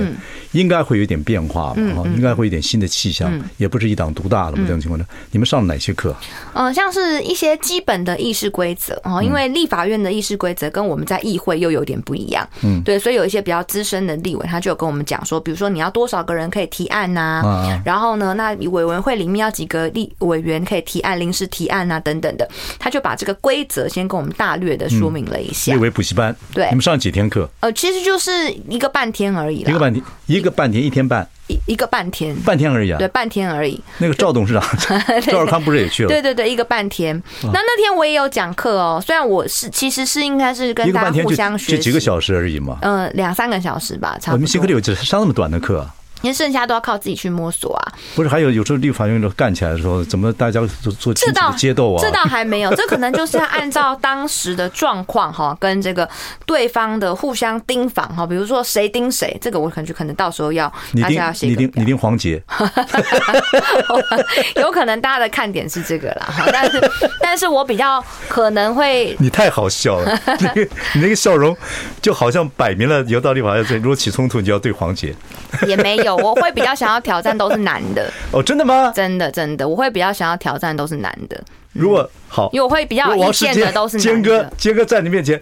[0.53, 6.15] 应该会有点变化嘛，哈，应该会有点新的气象，也不是一党独大了嘛，这种情况下，你们上了哪些课？
[6.53, 17.41] 呃，像是一些基本的议事规则啊，因为立法院的议事规则跟我们在议会又有点不一样，嗯，对，所以有一些比较资深的立委，他就有跟我们讲说，比如说你要多少个人可以提案呐，
[17.83, 22.47] 然后呢，那委员会里面要几个立委员可以提案、临时提案啊等等的，
[22.79, 25.73] 他就把这个规则先跟我们大略的说明了一下。
[25.73, 27.49] 立委补习班，对，你们上几天课？
[27.59, 33.81] 呃，其实就是一个半天而已，一个半天，一个半天，一天半，一一个半天，半天而已啊，对，半天而已。
[33.97, 34.63] 那个赵董事长，
[35.27, 36.09] 赵尔康不是也去了？
[36.09, 37.21] 对对对，一个半天。
[37.43, 44.33] 那那天我也有讲课哦，虽然我是其实是应该是跟大家互相学，就几个小时而已嘛，嗯，两三个小时吧，差不多。
[44.33, 45.79] 我们新课里有只上那么短的课。
[45.81, 47.93] 因为剩下都要靠自己去摸索啊！
[48.15, 52.01] 不是，还有有时候立法院都干起来的时候，怎么大家做做这道街斗啊？
[52.01, 56.07] 这倒还没有，这可能就是要按照当时的状况哈，跟这个
[56.45, 62.41] 对方的互相盯防哈，比如说谁盯谁，这个我感觉可能到时候要大家要写你盯你盯黄杰，
[64.57, 70.61] 有可能大家的看点是这个啦， 但是但是我比较可能会你太好笑了， 那个
[70.93, 71.57] 你那个笑容
[72.01, 75.15] 就好像摆明了，有道立法院如果起冲突，你就要对黄杰，
[75.65, 76.10] 也没有。
[76.15, 78.91] 我会比较想要挑战都是男的 哦，真的吗？
[78.95, 81.41] 真的真的，我会比较想要挑战都是男的。
[81.73, 83.99] 如果好，因为我会比较意见的都是。
[83.99, 85.41] 坚哥，坚哥在你面前，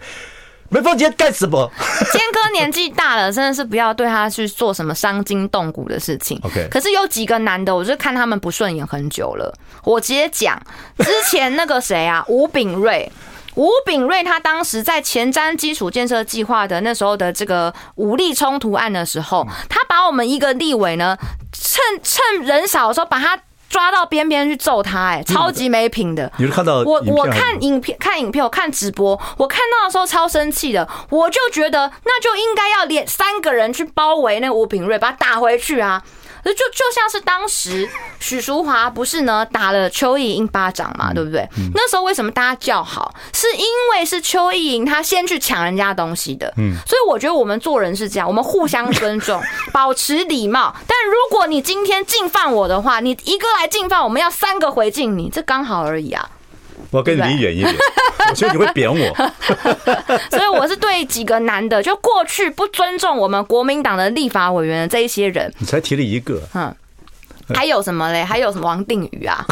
[0.69, 1.71] 没放坚干什么？
[2.11, 6.39] 坚哥年纪大了，真的是不要对他去做什么伤筋动骨的事情。
[6.43, 9.53] OK，可是有几个男的，我就看他们不顺眼很久了。
[9.83, 10.61] 我直接讲，
[10.99, 13.11] 之前那个谁啊，吴炳瑞。
[13.55, 21.17] 吴炳瑞他当时在前瞻基础建设计划的那时候的这个武力冲突案的时候，他把我们一个立委呢，
[21.51, 26.31] 趁趁人少的时候把他抓到边边去揍他，哎，超级没品的。
[26.37, 36.01] 你是看到我我看影片看影片我看直播，我看到的时候超生气的，我就觉得那就应该要连三个人去包围那个吴秉瑞，把他打回去啊。
[36.53, 37.87] 就就像是当时
[38.19, 41.47] 许淑华不是呢打了邱意莹一巴掌嘛，对不对？
[41.73, 43.13] 那时候为什么大家叫好？
[43.33, 46.53] 是因为是邱意莹她先去抢人家东西的。
[46.57, 49.41] 嗯，所以我觉得我们做人是这样，我们互相尊重，
[49.73, 50.75] 保持礼貌。
[50.87, 56.29] 但如果你今天进犯我的话，你一个来进犯，我们要三个回敬你，这刚好而已啊。
[56.91, 57.75] 我跟你离远一点，
[58.29, 59.15] 我觉得你会扁我。
[60.31, 65.53] 所以我是对几个男的，就过去不尊重我们国民党的立法委员的这一些人。
[65.59, 66.75] 你才提了一个，嗯，
[67.55, 68.23] 还有什么嘞？
[68.23, 69.45] 还有什么王定宇啊？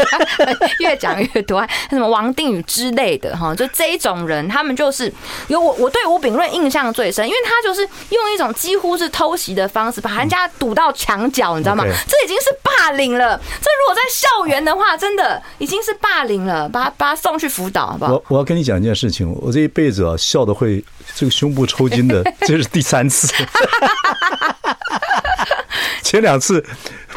[0.80, 5.12] 越讲越多，什么王定宇之类的哈，就这一种人，他们就是
[5.48, 11.84] 有我我对吴炳润印象最深，因为他就是用一种几乎是偷袭的方式，把人家堵到墙角，你知道吗？
[11.84, 13.36] 这已经是霸凌了。
[13.60, 18.12] 这如果在校园的话，真的已经是霸凌了，把他把他送去辅导，好不好？
[18.12, 20.82] 我我要跟你讲一件事情，我这一辈子啊，笑的会
[21.14, 23.32] 这个胸部抽筋的， 这是第三次。
[26.06, 26.64] 前两次，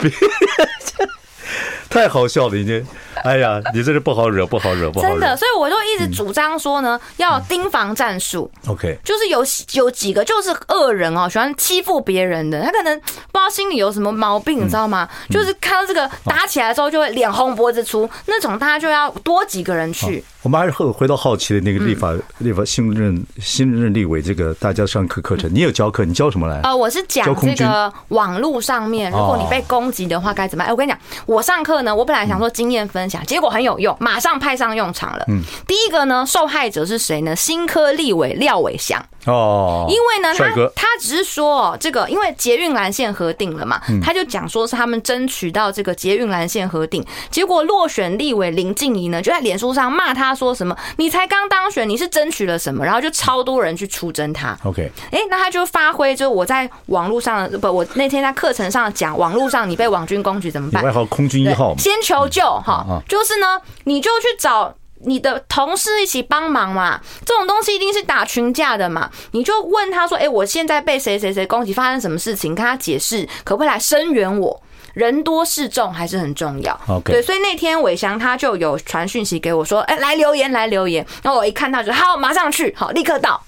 [1.91, 2.83] 太好笑了，已经。
[3.23, 5.11] 哎呀，你这是不好惹，不好惹，不好惹。
[5.13, 8.49] 真的，所以我就一直主张说呢，要盯防战术。
[8.67, 15.07] OK，就是有有几个就是恶人哦，喜欢欺负别人的，他可能不知道心里有什么毛病，你知道吗？
[15.29, 20.23] 就是看到这个打起来的时候就会脸红脖子粗，那种大家就要多几个人去。
[20.41, 26.05] 我们还是回回到好奇的那个立法立法新任新任立委这个大家上课课程，你有教课？
[26.05, 26.61] 你教什么来？
[26.61, 30.69] 呃，我是讲这个网络上面，如果你被攻击的话该怎么办？
[30.69, 35.25] 哎，我跟你讲，我上课呢，我本来想说经验分享，结果很有用，马上派上用场了。
[35.27, 37.35] 嗯，第一个呢，受害者是谁呢？
[37.35, 39.03] 新科立委廖伟翔。
[39.25, 52.85] 哦，因为呢，他他只是说这个，因为捷运蓝线核定了嘛，他就讲说是他们争取到这个捷运蓝线核定，结果落选立委林静怡呢就在脸书上骂他说什么，你才刚当选，你是争取了什么？
[52.85, 54.57] 然后就超多人去出征他。
[54.63, 60.83] OK，哎，那他就发挥，就我在网络上不，我那天在课程上讲，网络上你被网军攻击怎么办？
[60.83, 64.73] 外号空军一号，先求救哈，就是呢，你就去找。
[65.01, 69.09] 你的同事一起帮忙嘛，这种东西一定是打群架的嘛。
[69.31, 74.61] 你就问他说：“哎，我现在被谁谁谁攻击，发生什么事情？”跟他解释，可不可以来声援我？
[74.93, 76.77] 人多势众还是很重要。
[76.87, 77.11] Okay.
[77.11, 83.41] 对，所以那天伟翔他就有传讯息给我说：“哎，来留言，来留言。”然后我一看到就好，马上去，好，立刻到。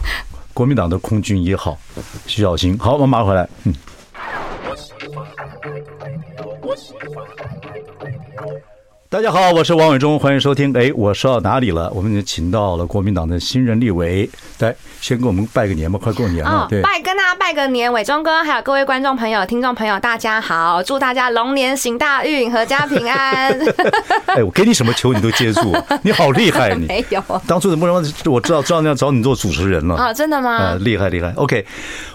[0.52, 1.78] 国民党的空军一号
[2.26, 3.48] 徐小新，好，我们马上回来。
[3.64, 3.74] 嗯。
[9.10, 10.70] 大家好，我是王伟忠，欢迎收听。
[10.76, 11.90] 哎，我说到哪里了？
[11.94, 14.28] 我们就请到了国民党的新任立委，
[14.58, 16.66] 来先给我们拜个年吧，快过年了。
[16.68, 23.58] 对，拜跟大家拜个年，伟忠哥，还有各位观众朋友、听众朋友，大家好，祝大家龙年行大运，阖家平安。
[24.28, 27.22] 哎，我给你什么球你都接住， 你好厉害，你 没有？
[27.46, 27.96] 当初怎么让
[28.26, 29.94] 我知道知道要找你做主持人了？
[29.94, 30.50] 啊，真的吗？
[30.50, 31.32] 啊，厉害厉害。
[31.36, 31.64] OK，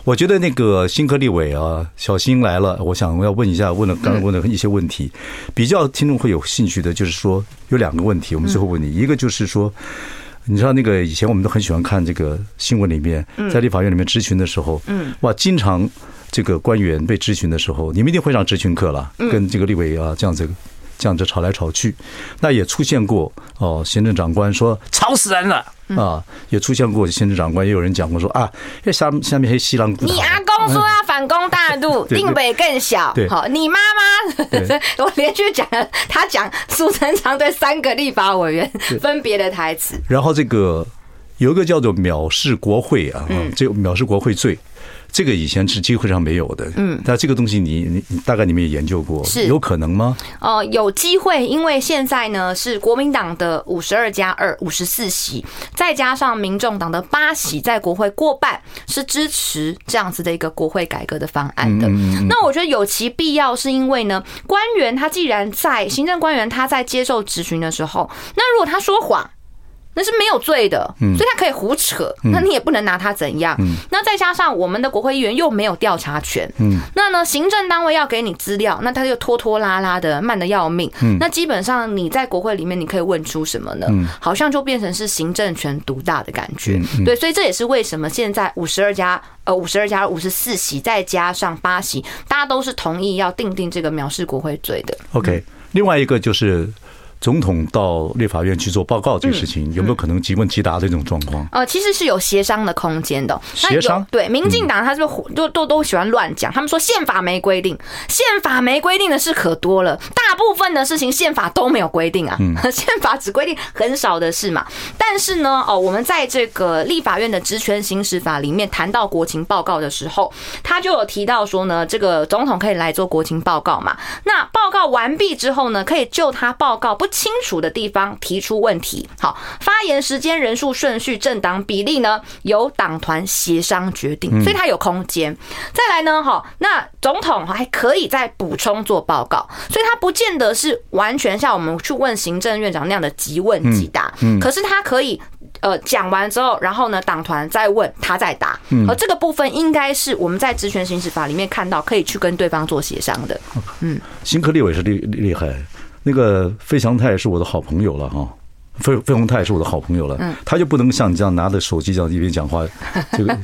[0.04, 5.12] 我觉得那个新科立委啊，小新来了，我想我要问一下，问了刚才问的一些问题，
[5.56, 6.83] 比较听众会有兴趣。
[6.84, 9.74] 的就是说有两个问题，我们最后问你，一个就是说，
[10.46, 15.90] 你知道那个以前我们都很喜欢看这个新闻里面，在立法院里面质询的时候，嗯，哇，经常
[16.30, 20.48] 这个官员被质询的时候，你们一定会上质询课了，跟这个立委啊这样子。
[20.98, 21.96] 这样子吵来吵去，
[22.40, 23.84] 那也出现过哦。
[23.86, 25.66] 行政长官说吵死人了
[25.98, 28.50] 啊，也出现过行政长官也有人讲过说啊，
[28.92, 29.92] 下下面黑西兰。
[30.00, 33.14] 你阿公说要反攻大陆，定北更小。
[33.30, 34.46] 好，你妈妈，
[35.04, 38.72] 我连续讲了，他讲苏贞昌对三个立法委员
[39.02, 40.00] 分别的台词。
[40.08, 40.86] 然后这个
[41.38, 44.58] 有一个叫做藐视国会啊，这藐视国会罪。
[45.14, 50.18] 这个以前是机会上没有的，嗯，但这个东西你你你大概你们也研究过，是有可能吗？
[50.40, 55.46] 呃，有机会，因为现在呢是国民党的五十二加二五十四席，
[55.76, 61.88] 再加上民众党的八席，在国会过半是支持这样子的一个国会改革的方案的。
[62.28, 69.30] 那我觉得有其必要，是因为呢，官员他既然在行政官员他在接受质询的时候，那如果他说谎。
[69.96, 73.56] 那是没有罪的，所以他可以胡扯，那你也不能拿他怎样。
[73.92, 76.52] 那再加上我们的国会议员又没有调查权，
[76.96, 80.92] 那呢，行政单位要给你资料，那他就拖拖拉拉的，慢的要命。
[81.20, 83.88] 那基本上你在国会里面，你可以问出什么呢？
[84.20, 86.82] 好像就变成是行政权独大的感觉。
[87.06, 94.98] 对，所以这也是为什么现在五十二家呃五十二加五十四席，再加上八席，大家都是同意要定定这个藐视国会罪的。
[95.12, 96.68] OK，另外一个就是。
[97.24, 101.48] 总统到立法院去做报告这个事情，有没有可能即问即答的这种状况？
[101.54, 103.40] 呃，其实是有协商的空间的。
[103.54, 105.00] 协商对，民进党他是
[105.34, 112.38] 都都都喜欢乱讲，他们说宪法没规定，宪法没规定的事可多了，大部分的事情宪法都没有规定啊，
[112.70, 114.68] 宪法只规定很少的事嘛。
[114.98, 120.30] 但是呢，哦，我们在这个立法院的职权行使法里面谈到国情报告的时候，
[120.62, 123.96] 他就有提到说呢，这个总统可以来做国情报告嘛。
[124.26, 127.08] 那报告完毕之后呢，可以就他报告不。
[127.14, 129.08] 清楚的地方提出问题。
[129.20, 135.38] 好，发言时间、人数、顺序、政党比例呢，由党团协商决定，所以它有空间。
[135.72, 144.12] 再来呢，哈，那总统还可以再补充做报告，所以他不见得是完全像我们去问行政院长那样的即问即答，
[144.42, 145.22] 可是他可以。
[145.62, 153.40] 呃，讲完之后，然后呢，党团再问他再答，嗯而这个部分应该是我们在职权行使法里面看到可以去跟对方做协商的。
[153.80, 155.56] 嗯，新科立委是厉厉害，
[156.04, 158.28] 那个费翔太是我的好朋友了哈。
[158.80, 162.66] 费费鸿泰是我的好朋友了，他就不能像你这样拿着手机这样一边讲话，
[163.14, 163.38] 这个，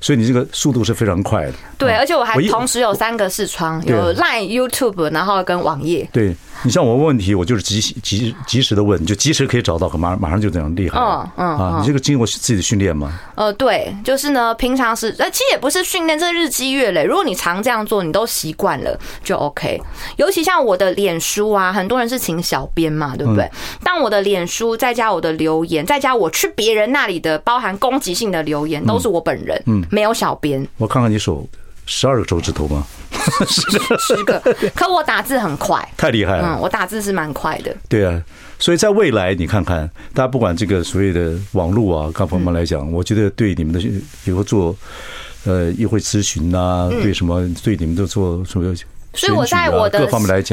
[0.00, 1.52] 所以你这个速度是非常快的。
[1.78, 6.08] 对，而且我还同时有三个视窗，有 Line、YouTube，然后跟网页。
[6.12, 10.98] 对，你像我问问题，我就是及及及时的问，你就及时可以找到，马马上就这样厉害。
[10.98, 13.18] 嗯嗯啊，你这个经过自己的训练吗？
[13.36, 17.04] 呃，对，就是呢，平常是，呃，其实也不是训练，这日积月累。
[17.04, 19.80] 如果你常这样做，你都习惯了，就 OK。
[20.16, 23.48] 尤其像我的脸书啊，很多人是请小编嘛，对不对？
[23.84, 24.71] 但我的脸书。
[24.76, 30.66] 再加我的留言，再加我去别人那里的包含攻击性的留言，都是我本人，嗯，没有小编。
[30.78, 31.46] 我看看你手
[31.86, 32.86] 十二个手指头吗？
[33.46, 34.40] 十个，
[34.74, 36.56] 可我打字很快，太厉害了。
[36.56, 37.74] 嗯，我打字是蛮快的。
[37.88, 38.20] 对啊，
[38.58, 43.80] 所以在未来，你看看，大家不管这个所谓的网络啊，各方面来讲，我觉得对你们的
[44.24, 44.74] 以后做
[45.44, 48.74] 呃议会咨询啊，对什么对你们都做什么。
[49.14, 50.08] 所以我在我的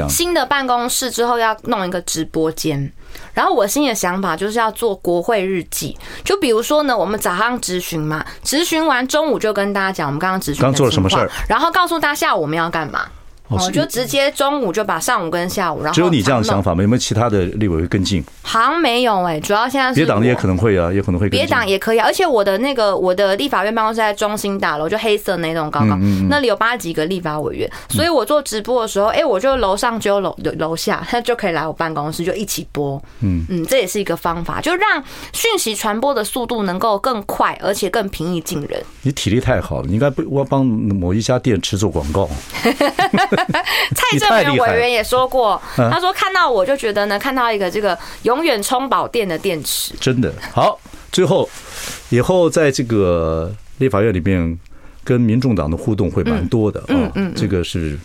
[0.10, 2.92] 新的办公室之后要弄一个直播间，
[3.34, 13.08] 然后我新的想法就是要做国会日记，就比如说呢，我们早上咨询嘛，咨询完中午就跟大家讲我们刚刚咨询刚做了什么事儿，然后告诉大家下午我们要干嘛。
[13.50, 16.82] 哦，就直接中午就把上午跟下午，然后只有你这样的想法吗？
[16.84, 18.24] 有没有其他的立委会跟进？
[18.44, 21.28] 好像没有哎，主要现在是别党也可能会啊，也可能会。
[21.30, 25.98] 别党也可以啊，而且我的那个我的立法院办公室在中心大楼，就黑色那种高高，
[26.30, 33.02] 那里有八几个立法委员，所以我做直播的时候，哎，我就楼上就有楼楼下，他 就可以来我办公室就一起播。
[33.22, 38.80] 嗯嗯，这也是一个方法，就让讯息传播的速度能够更快，而且更平易近人。
[39.02, 42.30] 你体力太好了，你应该不我帮某一家电池做广告。
[43.96, 49.94] 蔡正元委员也说过，他说看到我就觉得呢，看到一个这个永远充饱电的电池。
[50.00, 50.34] 真的。
[50.52, 50.80] 好，
[51.12, 51.50] 最后
[52.10, 54.58] 以后在这个立法院里面
[55.04, 57.98] 跟民众党的互动会蛮多的啊，这个是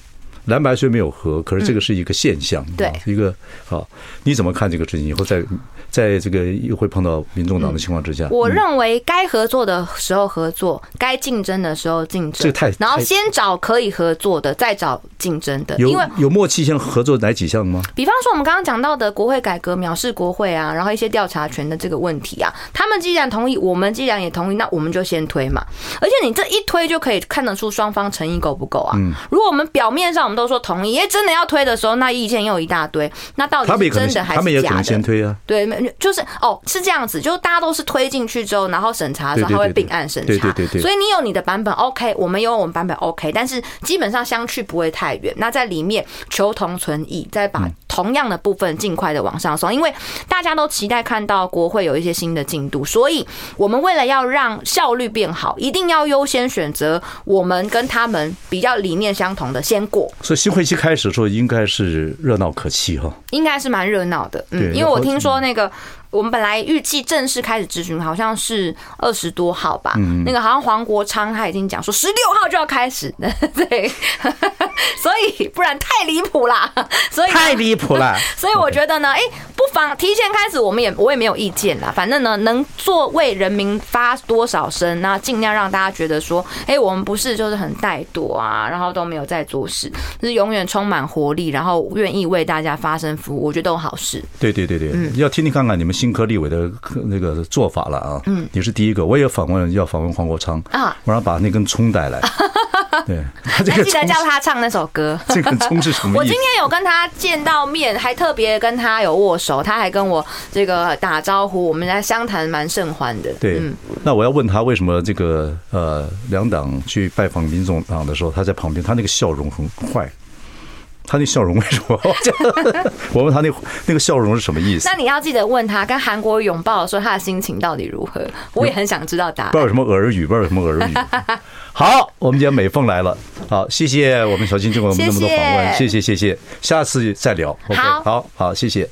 [0.46, 3.34] 蓝白虽没有合，可是这个是一个现象，对，一个
[3.66, 3.86] 好，
[4.24, 5.06] 你怎么看这个事情？
[5.06, 5.42] 以后在。
[5.90, 12.42] 在这个又会碰到民众党的情况之下，我认为该合作的时候合作，该竞争的时候竞争。
[12.42, 15.76] 这太，然后先找可以合作的，再找竞争的。
[15.78, 17.80] 因为有默契性合作哪几项吗？
[17.94, 25.64] 比方说我们刚刚讲到的国会改革、藐视国会啊，然后一些调查权的这个问题啊，他们既然同意，我们既然也同意，那我们就先推嘛。
[26.00, 28.96] 而且你这一推就可以看得出双方诚意够不够啊。
[28.98, 34.36] 嗯如果我们表面上都说同意，哎，真的要推的时候，那意见又一大堆，那到底是真的还是假的？
[34.36, 35.34] 他们也可能先推啊。
[35.46, 35.64] 对。
[35.98, 40.28] 就是哦，是这样子，就大家都是推进去之后，然后审查的时候，他会并案审查。
[40.28, 40.80] 对对对对。
[40.80, 45.34] 所以你有你的版本 OK，我们有我们版本 OK，但是基本上相去不会太远。
[45.38, 49.94] 那在里面求同存异，再把同样的部分尽快的往上送，因为
[50.28, 53.24] 大家都期待看到国会有一些新的进度，所以
[53.56, 60.12] 我们为了要让效率变好，一定要优先选择我们跟他们比较理念相同的先过。
[60.22, 63.08] 所以新会期开始的时候，应该是热闹可期哈。
[63.30, 65.70] 应该是蛮热闹的，嗯，因为我听说那个。
[66.14, 69.94] 我们本来预计正式开始咨询，好像是二十多号吧。
[70.24, 73.90] 那个好像黄国昌他已经讲说十六号就要开始， 对，
[74.96, 76.72] 所以不然太离谱啦。
[77.10, 78.16] 所以太离谱啦。
[78.36, 79.20] 所以我觉得呢，哎，
[79.56, 81.92] 不妨提前开始，我们也我也没有意见啦。
[81.94, 89.90] 反正呢，能做为人民发多少声，那尽量让大家觉得说，哎，我们不是就是很怠惰啊，然后都没有在做事，
[90.20, 94.22] 就是永远充满活力，然后愿意为大家发声服务，我觉得都好事。
[94.38, 95.92] 对对对对，要听听看看你们。
[96.04, 96.70] 新科立委的
[97.06, 98.20] 那个做法了啊！
[98.26, 102.20] 嗯，你是第一个，我也访问要访问黄国昌啊，我让把那根葱带来。
[103.06, 105.18] 对，他这个记得叫他唱那首歌。
[105.28, 106.18] 这根葱是什么？
[106.18, 113.32] 我今天有跟他见到面，还特别跟他有握手，他还跟我这个打招呼，我们在相谈蛮甚欢的。
[113.40, 113.62] 对，
[114.02, 120.10] 那我要问他为什么这个呃两党去拜访民众党的时候，他在旁边，他那个笑容很坏。
[121.06, 122.00] 他那笑容为什么？
[123.12, 123.50] 我 问他那
[123.86, 124.88] 那个笑容是什么意思？
[124.88, 128.26] 那你要记得问他，跟韩国拥抱的时候，他的心情到底如何？
[128.54, 129.52] 我也很想知道答案。
[129.52, 130.94] 不知道有什么耳语，不知道有什么耳语。
[131.72, 133.16] 好，我们今天美凤来了，
[133.48, 137.50] 好，谢谢我们小金经过我们那么多访问，谢谢谢谢，下次再聊。
[137.68, 138.88] OK，好好好，谢谢。